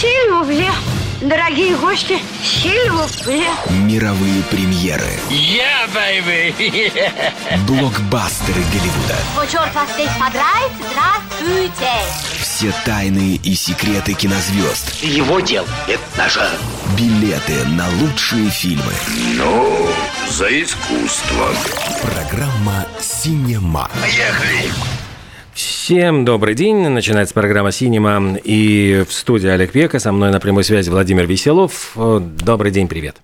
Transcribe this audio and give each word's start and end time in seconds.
Сильвупле. 0.00 0.70
Дорогие 1.20 1.74
гости, 1.76 2.20
сильвупле. 2.40 3.48
Мировые 3.68 4.44
премьеры. 4.44 5.18
Yeah, 5.28 5.92
baby! 5.92 6.92
Блокбастеры 7.66 8.62
Голливуда. 8.72 9.16
О, 9.36 9.44
черт 9.44 9.74
вас 9.74 9.88
здесь 9.94 10.10
подрать, 10.20 10.70
здравствуйте! 10.88 11.90
Все 12.40 12.72
тайны 12.84 13.40
и 13.42 13.54
секреты 13.56 14.12
кинозвезд. 14.14 15.02
Его 15.02 15.40
дел– 15.40 15.66
это 15.88 16.02
наше. 16.16 16.48
Билеты 16.96 17.64
на 17.66 17.88
лучшие 18.00 18.50
фильмы. 18.50 18.92
Ну, 19.34 19.88
за 20.30 20.62
искусство. 20.62 21.48
Программа 22.02 22.86
«Синема». 23.00 23.90
Поехали! 24.00 24.70
Всем 25.58 26.24
добрый 26.24 26.54
день. 26.54 26.88
Начинается 26.88 27.34
программа 27.34 27.72
«Синема». 27.72 28.38
И 28.44 29.04
в 29.08 29.12
студии 29.12 29.48
Олег 29.48 29.72
Пека. 29.72 29.98
Со 29.98 30.12
мной 30.12 30.30
на 30.30 30.38
прямой 30.38 30.62
связи 30.62 30.88
Владимир 30.88 31.26
Веселов. 31.26 31.96
Добрый 31.96 32.70
день, 32.70 32.86
привет. 32.86 33.16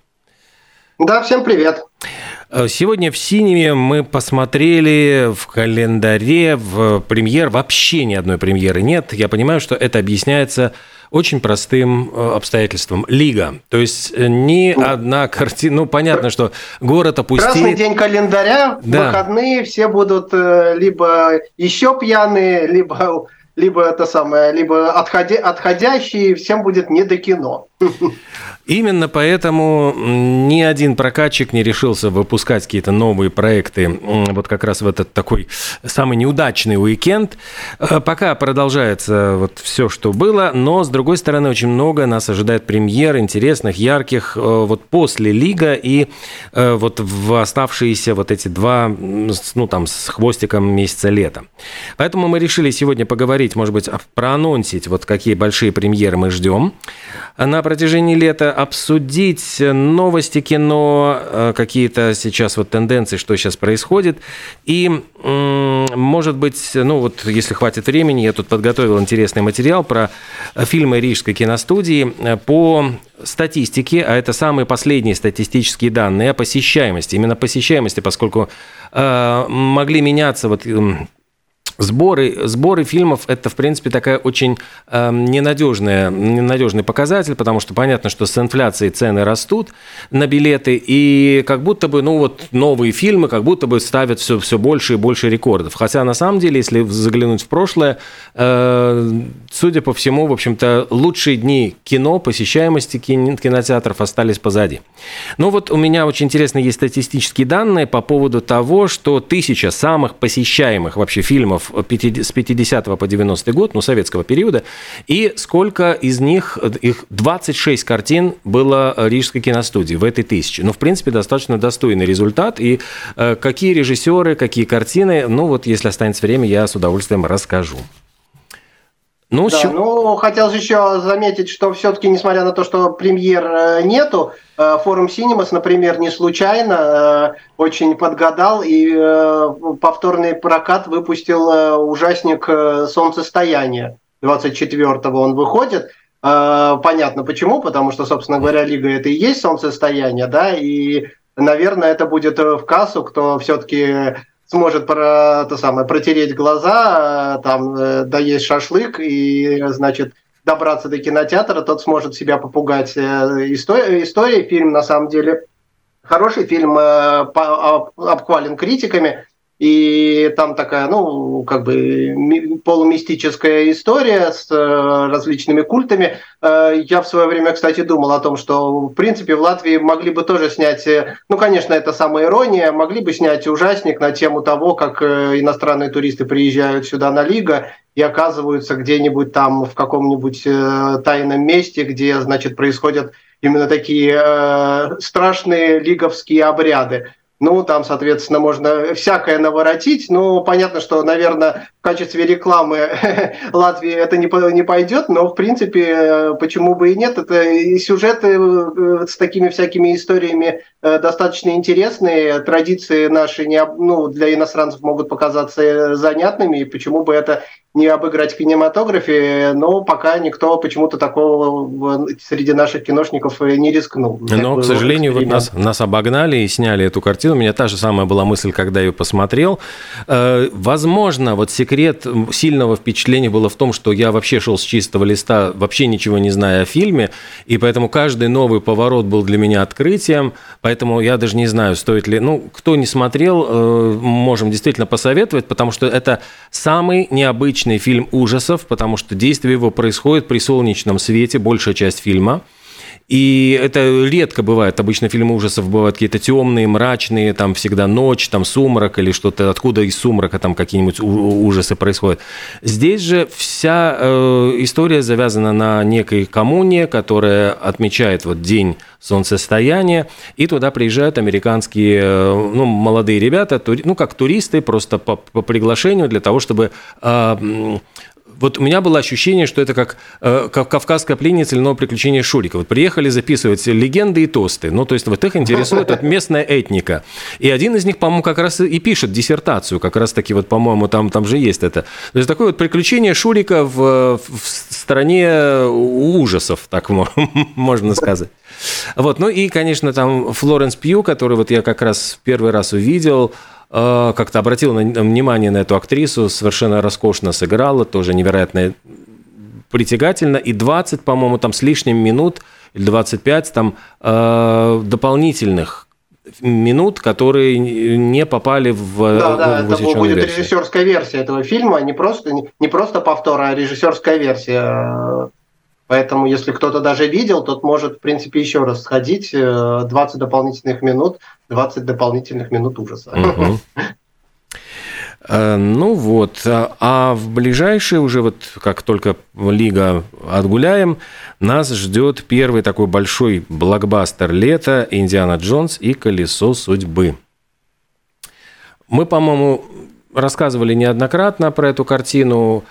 Да, 0.99 1.21
всем 1.23 1.45
привет. 1.45 1.85
Сегодня 2.69 3.11
в 3.11 3.17
«Синеме» 3.17 3.73
мы 3.73 4.01
посмотрели 4.05 5.29
в 5.35 5.45
календаре, 5.47 6.55
в 6.55 7.01
премьер, 7.01 7.49
вообще 7.49 8.05
ни 8.05 8.15
одной 8.15 8.37
премьеры 8.37 8.81
нет. 8.81 9.11
Я 9.11 9.27
понимаю, 9.27 9.59
что 9.59 9.75
это 9.75 9.99
объясняется 9.99 10.71
очень 11.11 11.41
простым 11.41 12.09
э, 12.13 12.33
обстоятельством. 12.33 13.05
Лига. 13.09 13.55
То 13.67 13.77
есть 13.77 14.13
э, 14.15 14.27
ни 14.27 14.71
одна 14.71 15.27
картина... 15.27 15.75
Ну, 15.75 15.85
понятно, 15.85 16.29
что 16.29 16.53
город 16.79 17.19
опустеет. 17.19 17.51
Красный 17.51 17.73
день 17.73 17.93
календаря, 17.93 18.79
Да. 18.83 19.07
выходные, 19.07 19.65
все 19.65 19.89
будут 19.89 20.29
э, 20.31 20.75
либо 20.77 21.41
еще 21.57 21.99
пьяные, 21.99 22.67
либо, 22.67 23.27
либо 23.57 23.83
это 23.83 24.05
самое, 24.05 24.53
либо 24.53 24.93
отходя, 24.93 25.37
отходящие, 25.37 26.35
всем 26.35 26.63
будет 26.63 26.89
не 26.89 27.03
до 27.03 27.17
кино. 27.17 27.67
Именно 28.65 29.09
поэтому 29.09 29.93
ни 29.95 30.61
один 30.61 30.95
прокатчик 30.95 31.51
не 31.51 31.61
решился 31.61 32.09
выпускать 32.09 32.63
какие-то 32.63 32.91
новые 32.91 33.29
проекты 33.29 33.99
вот 34.31 34.47
как 34.47 34.63
раз 34.63 34.81
в 34.81 34.87
этот 34.87 35.11
такой 35.13 35.47
самый 35.83 36.15
неудачный 36.17 36.81
уикенд. 36.81 37.37
Э, 37.79 37.99
Пока 37.99 38.33
продолжается 38.35 39.35
вот 39.37 39.59
все, 39.59 39.89
что 39.89 40.13
было, 40.13 40.51
но 40.53 40.83
с 40.83 40.89
другой 40.89 41.17
стороны 41.17 41.49
очень 41.49 41.67
много 41.67 42.05
нас 42.05 42.29
ожидает 42.29 42.65
премьер 42.65 43.17
интересных, 43.17 43.75
ярких 43.77 44.37
э, 44.37 44.39
вот 44.39 44.85
после 44.85 45.31
Лига 45.31 45.73
и 45.73 46.07
э, 46.53 46.73
вот 46.73 46.99
в 47.01 47.33
оставшиеся 47.41 48.15
вот 48.15 48.31
эти 48.31 48.47
два, 48.47 48.87
ну 48.87 49.67
там 49.67 49.85
с 49.85 50.07
хвостиком 50.07 50.65
месяца 50.65 51.09
лета. 51.09 51.43
Поэтому 51.97 52.27
мы 52.27 52.39
решили 52.39 52.71
сегодня 52.71 53.05
поговорить, 53.05 53.55
может 53.55 53.73
быть, 53.73 53.87
а, 53.87 53.99
проанонсить 54.13 54.87
вот 54.87 55.05
какие 55.05 55.33
большие 55.33 55.71
премьеры 55.71 56.17
мы 56.17 56.31
ждем 56.31 56.73
на 57.37 57.61
протяжении 57.65 58.13
лета, 58.13 58.51
обсудить 58.51 59.57
новости 59.59 60.39
кино, 60.39 61.19
э, 61.19 61.53
какие-то 61.55 62.13
сейчас 62.13 62.57
вот 62.57 62.69
тенденции, 62.69 63.17
что 63.17 63.35
сейчас 63.35 63.57
происходит. 63.57 64.19
И, 64.65 65.01
может 65.23 66.35
быть, 66.35 66.71
ну 66.75 66.99
вот 66.99 67.25
если 67.25 67.55
хватит 67.55 67.87
времени, 67.87 68.21
я 68.21 68.33
тут 68.33 68.47
подготовил 68.49 68.99
интересный 68.99 69.41
материал 69.41 69.83
про 69.83 70.11
фильмы 70.55 70.99
Рижской 70.99 71.33
киностудии 71.33 72.13
э, 72.19 72.37
по 72.37 72.91
статистике, 73.23 74.03
а 74.03 74.15
это 74.15 74.31
самые 74.31 74.67
последние 74.67 75.15
статистические 75.15 75.89
данные 75.89 76.29
о 76.29 76.33
посещаемости, 76.35 77.15
именно 77.15 77.35
посещаемости, 77.35 77.99
поскольку 77.99 78.47
э, 78.91 79.45
могли 79.49 80.01
меняться 80.01 80.49
вот 80.49 80.67
м, 80.67 81.09
Сборы, 81.77 82.47
сборы 82.47 82.83
фильмов– 82.83 83.21
это, 83.27 83.49
в 83.49 83.55
принципе, 83.55 83.89
такая 83.89 84.17
очень 84.17 84.57
э, 84.87 85.11
ненадежная, 85.11 86.09
ненадежный 86.09 86.83
показатель, 86.83 87.35
потому 87.35 87.59
что 87.59 87.73
понятно, 87.73 88.09
что 88.09 88.25
с 88.25 88.37
инфляцией 88.37 88.91
цены 88.91 89.23
растут 89.23 89.69
на 90.09 90.27
билеты, 90.27 90.81
и 90.85 91.43
как 91.45 91.63
будто 91.63 91.87
бы, 91.87 92.01
ну 92.01 92.17
вот, 92.17 92.43
новые 92.51 92.91
фильмы 92.91 93.27
как 93.27 93.43
будто 93.43 93.67
бы 93.67 93.79
ставят 93.79 94.19
все, 94.19 94.39
все 94.39 94.57
больше 94.57 94.93
и 94.93 94.97
больше 94.97 95.29
рекордов. 95.29 95.73
Хотя, 95.73 96.03
на 96.03 96.13
самом 96.13 96.39
деле, 96.39 96.57
если 96.57 96.83
заглянуть 96.83 97.43
в 97.43 97.47
прошлое, 97.47 97.97
э, 98.33 99.21
судя 99.51 99.81
по 99.81 99.93
всему, 99.93 100.27
в 100.27 100.33
общем-то, 100.33 100.87
лучшие 100.89 101.37
дни 101.37 101.75
кино, 101.83 102.19
посещаемости 102.19 102.97
кин- 102.97 103.37
кинотеатров 103.37 104.01
остались 104.01 104.39
позади. 104.39 104.81
Ну 105.37 105.49
вот 105.49 105.71
у 105.71 105.77
меня 105.77 106.05
очень 106.05 106.27
интересные 106.27 106.63
есть 106.63 106.77
статистические 106.77 107.45
данные 107.45 107.87
по 107.87 108.01
поводу 108.01 108.41
того, 108.41 108.87
что 108.87 109.19
тысяча 109.19 109.71
самых 109.71 110.15
посещаемых 110.15 110.97
вообще 110.97 111.21
фильмов 111.21 111.64
50 111.87 112.25
с 112.25 112.31
50 112.31 112.85
по 112.97 113.07
90 113.07 113.51
год, 113.53 113.73
ну, 113.73 113.81
советского 113.81 114.23
периода, 114.23 114.63
и 115.07 115.33
сколько 115.35 115.93
из 115.93 116.19
них, 116.19 116.57
их 116.81 117.05
26 117.09 117.83
картин 117.83 118.35
было 118.43 118.93
Рижской 118.97 119.41
киностудии 119.41 119.95
в 119.95 120.03
этой 120.03 120.23
тысяче. 120.23 120.63
Ну, 120.63 120.71
в 120.71 120.77
принципе, 120.77 121.11
достаточно 121.11 121.57
достойный 121.57 122.05
результат. 122.05 122.59
И 122.59 122.79
э, 123.15 123.35
какие 123.35 123.73
режиссеры, 123.73 124.35
какие 124.35 124.65
картины, 124.65 125.27
ну, 125.27 125.47
вот 125.47 125.65
если 125.65 125.87
останется 125.87 126.25
время, 126.25 126.47
я 126.47 126.67
с 126.67 126.75
удовольствием 126.75 127.25
расскажу. 127.25 127.77
Ну, 129.31 129.49
Да, 129.49 129.57
чего- 129.57 129.73
ну, 129.73 130.15
хотелось 130.17 130.53
еще 130.53 130.99
заметить, 131.01 131.49
что 131.49 131.73
все-таки, 131.73 132.07
несмотря 132.07 132.43
на 132.43 132.51
то, 132.51 132.63
что 132.63 132.91
премьер 132.91 133.45
э, 133.45 133.81
нету, 133.83 134.33
э, 134.57 134.77
форум 134.83 135.09
Синемас, 135.09 135.51
например, 135.51 135.99
не 135.99 136.11
случайно 136.11 136.73
э, 136.73 137.39
очень 137.57 137.95
подгадал 137.95 138.61
и 138.63 138.93
повторный 139.81 140.35
прокат 140.35 140.87
выпустил 140.87 141.89
ужасник 141.89 142.47
«Солнцестояние». 142.89 143.97
24-го 144.23 145.19
он 145.21 145.35
выходит. 145.35 145.89
Понятно 146.21 147.23
почему, 147.23 147.61
потому 147.61 147.91
что, 147.91 148.05
собственно 148.05 148.39
говоря, 148.39 148.63
Лига 148.63 148.89
это 148.89 149.09
и 149.09 149.13
есть 149.13 149.41
«Солнцестояние», 149.41 150.25
да, 150.25 150.51
и, 150.55 151.07
наверное, 151.35 151.91
это 151.91 152.07
будет 152.07 152.39
в 152.39 152.65
кассу, 152.65 153.03
кто 153.03 153.37
все-таки 153.37 154.15
сможет 154.47 154.85
про, 154.85 155.45
то 155.49 155.57
самое, 155.57 155.87
протереть 155.87 156.35
глаза, 156.35 157.37
э, 157.37 157.43
там, 157.43 157.75
э, 157.75 158.03
доесть 158.05 158.45
шашлык 158.45 158.99
и, 158.99 159.61
значит, 159.67 160.13
добраться 160.43 160.89
до 160.89 160.99
кинотеатра, 160.99 161.61
тот 161.61 161.81
сможет 161.81 162.13
себя 162.15 162.37
попугать. 162.37 162.95
Э, 162.95 163.01
История, 163.49 164.43
фильм, 164.43 164.71
на 164.71 164.83
самом 164.83 165.09
деле, 165.09 165.45
хороший 166.03 166.45
фильм, 166.45 166.77
обхвален 166.77 168.55
критиками, 168.55 169.25
и 169.57 170.33
там 170.35 170.55
такая, 170.55 170.87
ну, 170.87 171.43
как 171.43 171.63
бы 171.63 171.75
ми- 172.09 172.57
полумистическая 172.57 173.71
история 173.71 174.31
с 174.33 174.51
э, 174.51 174.55
различными 175.11 175.61
культами. 175.61 176.17
Э, 176.41 176.73
Я 176.85 177.01
в 177.01 177.07
свое 177.07 177.27
время, 177.27 177.53
кстати, 177.53 177.81
думал 177.81 178.11
о 178.11 178.19
том, 178.19 178.35
что, 178.35 178.87
в 178.87 178.93
принципе, 178.93 179.35
в 179.35 179.41
Латвии 179.41 179.77
могли 179.77 180.11
бы 180.11 180.23
тоже 180.23 180.49
снять, 180.49 180.85
э, 180.87 181.15
ну, 181.29 181.37
конечно, 181.37 181.73
это 181.73 181.93
самая 181.93 182.25
ирония, 182.25 182.73
могли 182.73 182.99
бы 182.99 183.13
снять 183.13 183.47
ужасник 183.47 184.01
на 184.01 184.11
тему 184.11 184.41
того, 184.41 184.75
как 184.75 185.01
иностранные 185.01 185.89
туристы 185.89 186.25
приезжают 186.25 186.85
сюда 186.85 187.11
на 187.11 187.23
Лига 187.23 187.67
и 187.95 188.01
оказываются 188.01 188.75
где-нибудь 188.75 189.31
там 189.31 189.63
в 189.63 189.73
каком-нибудь 189.73 190.43
тайном 191.05 191.45
месте, 191.45 191.83
где, 191.83 192.19
значит, 192.19 192.57
происходят 192.57 193.13
именно 193.41 193.67
такие 193.67 194.97
страшные 194.99 195.79
лиговские 195.79 196.43
обряды. 196.43 197.13
Ну, 197.39 197.63
там, 197.63 197.83
соответственно, 197.83 198.39
можно 198.39 198.93
всякое 198.93 199.37
наворотить. 199.39 200.05
Ну, 200.09 200.43
понятно, 200.43 200.79
что, 200.79 201.03
наверное, 201.03 201.69
качестве 201.85 202.25
рекламы 202.25 202.89
Латвии 203.53 203.91
это 203.91 204.17
не, 204.17 204.27
не 204.53 204.63
пойдет, 204.63 205.07
но, 205.07 205.27
в 205.27 205.35
принципе, 205.35 205.85
э, 205.85 206.33
почему 206.39 206.73
бы 206.73 206.91
и 206.91 206.95
нет. 206.95 207.19
Это 207.19 207.43
и 207.43 207.77
сюжеты 207.77 208.39
э, 208.39 209.05
с 209.07 209.15
такими 209.17 209.49
всякими 209.49 209.95
историями 209.95 210.61
э, 210.81 210.97
достаточно 210.97 211.51
интересные. 211.51 212.39
Традиции 212.39 213.05
наши 213.05 213.45
не, 213.45 213.63
ну, 213.63 214.07
для 214.07 214.33
иностранцев 214.33 214.81
могут 214.81 215.09
показаться 215.09 215.61
э, 215.61 215.95
занятными, 215.95 216.61
и 216.61 216.65
почему 216.65 217.03
бы 217.03 217.13
это 217.13 217.43
не 217.75 217.87
обыграть 217.87 218.33
в 218.33 218.37
кинематографе, 218.37 219.51
но 219.53 219.83
пока 219.83 220.17
никто 220.17 220.57
почему-то 220.57 220.97
такого 220.97 222.07
среди 222.19 222.53
наших 222.53 222.83
киношников 222.83 223.41
э, 223.43 223.57
не 223.57 223.71
рискнул. 223.71 224.19
Но, 224.21 224.55
к 224.55 224.63
сожалению, 224.63 225.13
вот 225.13 225.27
нас, 225.27 225.53
нас 225.53 225.81
обогнали 225.81 226.37
и 226.37 226.47
сняли 226.47 226.85
эту 226.85 226.99
картину. 226.99 227.35
У 227.35 227.37
меня 227.37 227.53
та 227.53 227.67
же 227.67 227.77
самая 227.77 228.07
была 228.07 228.25
мысль, 228.25 228.51
когда 228.51 228.79
ее 228.79 228.91
посмотрел. 228.91 229.59
Э, 230.07 230.49
Возможно, 230.51 231.35
вот 231.35 231.51
секрет 231.51 231.74
сильного 232.31 232.75
впечатления 232.75 233.29
было 233.29 233.49
в 233.49 233.55
том, 233.55 233.73
что 233.73 233.91
я 233.91 234.11
вообще 234.11 234.39
шел 234.39 234.57
с 234.57 234.63
чистого 234.63 235.03
листа, 235.03 235.51
вообще 235.53 235.87
ничего 235.87 236.17
не 236.17 236.29
зная 236.29 236.63
о 236.63 236.65
фильме, 236.65 237.11
и 237.45 237.57
поэтому 237.57 237.89
каждый 237.89 238.27
новый 238.27 238.61
поворот 238.61 239.05
был 239.05 239.23
для 239.23 239.37
меня 239.37 239.61
открытием, 239.61 240.33
поэтому 240.61 240.99
я 240.99 241.17
даже 241.17 241.35
не 241.35 241.47
знаю, 241.47 241.75
стоит 241.75 242.07
ли... 242.07 242.19
Ну, 242.19 242.49
кто 242.53 242.75
не 242.75 242.85
смотрел, 242.85 243.45
э, 243.47 243.97
можем 244.01 244.51
действительно 244.51 244.85
посоветовать, 244.85 245.45
потому 245.45 245.71
что 245.71 245.85
это 245.87 246.21
самый 246.51 247.07
необычный 247.11 247.77
фильм 247.77 248.07
ужасов, 248.11 248.65
потому 248.67 248.97
что 248.97 249.15
действие 249.15 249.53
его 249.53 249.71
происходит 249.71 250.27
при 250.27 250.39
солнечном 250.39 250.99
свете, 250.99 251.39
большая 251.39 251.73
часть 251.73 251.99
фильма. 251.99 252.41
И 253.07 253.59
это 253.61 254.05
редко 254.07 254.41
бывает. 254.41 254.79
Обычно 254.79 255.09
фильмы 255.09 255.35
ужасов 255.35 255.69
бывают 255.69 255.95
какие-то 255.95 256.17
темные, 256.17 256.67
мрачные, 256.67 257.33
там 257.33 257.53
всегда 257.53 257.85
ночь, 257.85 258.29
там 258.29 258.43
сумрак 258.43 258.97
или 258.97 259.11
что-то, 259.11 259.51
откуда 259.51 259.81
из 259.81 259.95
сумрака 259.95 260.39
там 260.39 260.55
какие-нибудь 260.55 260.99
ужасы 260.99 261.75
происходят. 261.75 262.19
Здесь 262.63 263.01
же 263.01 263.27
вся 263.35 263.95
э, 263.99 264.55
история 264.57 265.03
завязана 265.03 265.53
на 265.53 265.83
некой 265.83 266.25
коммуне, 266.25 266.87
которая 266.87 267.53
отмечает 267.53 268.25
вот 268.25 268.41
день 268.41 268.75
солнцестояния, 268.99 270.07
и 270.35 270.47
туда 270.47 270.71
приезжают 270.71 271.19
американские, 271.19 272.01
э, 272.01 272.51
ну, 272.55 272.65
молодые 272.65 273.19
ребята, 273.19 273.61
ну, 273.83 273.93
как 273.93 274.15
туристы, 274.15 274.61
просто 274.61 274.97
по, 274.97 275.15
по 275.15 275.43
приглашению 275.43 276.09
для 276.09 276.21
того, 276.21 276.39
чтобы 276.39 276.71
э, 277.03 277.77
вот 278.39 278.57
у 278.57 278.61
меня 278.61 278.81
было 278.81 278.99
ощущение, 278.99 279.45
что 279.45 279.61
это 279.61 279.73
как, 279.73 279.97
э, 280.21 280.49
как 280.51 280.69
«Кавказская 280.69 281.17
пленница» 281.17 281.55
или 281.55 281.61
«Новое 281.61 281.77
приключение 281.77 282.23
Шурика». 282.23 282.57
Вот 282.57 282.67
приехали 282.67 283.09
записывать 283.09 283.65
легенды 283.67 284.23
и 284.23 284.27
тосты. 284.27 284.71
Ну, 284.71 284.85
то 284.85 284.93
есть 284.93 285.07
вот 285.07 285.23
их 285.23 285.35
интересует 285.35 285.89
вот 285.89 286.01
местная 286.01 286.43
этника. 286.43 287.03
И 287.39 287.49
один 287.49 287.75
из 287.75 287.85
них, 287.85 287.97
по-моему, 287.97 288.23
как 288.23 288.37
раз 288.37 288.59
и 288.59 288.79
пишет 288.79 289.11
диссертацию. 289.11 289.79
Как 289.79 289.95
раз 289.95 290.13
таки 290.13 290.33
вот, 290.33 290.47
по-моему, 290.47 290.87
там, 290.87 291.09
там 291.09 291.25
же 291.25 291.37
есть 291.37 291.63
это. 291.63 291.85
То 292.13 292.19
есть 292.19 292.27
такое 292.27 292.47
вот 292.47 292.57
приключение 292.57 293.13
Шурика 293.13 293.63
в, 293.63 294.17
в 294.17 294.41
стране 294.69 295.65
ужасов, 295.65 296.67
так 296.69 296.89
можно 297.55 297.95
сказать. 297.95 298.29
Вот, 298.95 299.19
ну 299.19 299.29
и, 299.29 299.49
конечно, 299.49 299.93
там 299.93 300.33
Флоренс 300.33 300.75
Пью, 300.75 301.03
который 301.03 301.37
вот 301.37 301.51
я 301.51 301.61
как 301.61 301.81
раз 301.81 302.19
первый 302.23 302.51
раз 302.51 302.73
увидел, 302.73 303.33
как-то 303.69 304.39
обратил 304.39 304.73
внимание 304.73 305.51
на 305.51 305.57
эту 305.57 305.75
актрису, 305.75 306.29
совершенно 306.29 306.81
роскошно 306.81 307.31
сыграла, 307.31 307.85
тоже 307.85 308.13
невероятно 308.13 308.73
притягательно, 309.71 310.37
и 310.37 310.53
20, 310.53 311.01
по-моему, 311.01 311.37
там 311.37 311.51
с 311.51 311.61
лишним 311.61 311.97
минут, 311.97 312.41
или 312.73 312.85
25 312.85 313.53
там 313.53 313.75
э, 314.01 314.81
дополнительных 314.85 315.87
минут, 316.41 316.99
которые 316.99 317.57
не 317.57 318.25
попали 318.25 318.71
в 318.71 319.19
Да, 319.19 319.37
да, 319.37 319.59
это 319.59 319.83
будет 319.83 320.15
версию. 320.15 320.37
режиссерская 320.37 320.83
версия 320.83 321.17
этого 321.17 321.43
фильма, 321.43 321.81
не 321.81 321.93
просто, 321.93 322.31
не 322.59 322.67
просто 322.67 323.01
повтор, 323.01 323.41
а 323.41 323.55
режиссерская 323.55 324.17
версия. 324.17 325.29
Поэтому, 325.87 326.25
если 326.25 326.51
кто-то 326.51 326.79
даже 326.79 327.07
видел, 327.07 327.43
тот 327.43 327.63
может, 327.63 327.97
в 327.97 327.99
принципе, 327.99 328.39
еще 328.39 328.63
раз 328.63 328.81
сходить. 328.83 329.31
20 329.31 329.93
э, 329.93 330.17
дополнительных 330.17 330.81
минут, 330.81 331.19
20 331.49 331.85
дополнительных 331.85 332.51
минут 332.51 332.79
ужаса. 332.79 333.11
Угу. 333.11 333.59
Ну 335.27 335.95
вот, 335.95 336.41
а 336.45 337.15
в 337.15 337.29
ближайшие 337.29 337.99
уже 337.99 338.21
вот 338.21 338.35
как 338.61 338.83
только 338.83 339.15
лига 339.35 340.03
отгуляем, 340.29 340.99
нас 341.39 341.71
ждет 341.71 342.23
первый 342.25 342.61
такой 342.61 342.85
большой 342.85 343.43
блокбастер 343.49 344.31
лета 344.31 344.87
«Индиана 344.91 345.37
Джонс 345.37 345.77
и 345.81 345.93
колесо 345.93 346.53
судьбы». 346.53 347.15
Мы, 348.87 349.07
по-моему, 349.07 349.65
рассказывали 350.13 350.73
неоднократно 350.73 351.51
про 351.51 351.69
эту 351.69 351.85
картину. 351.85 352.63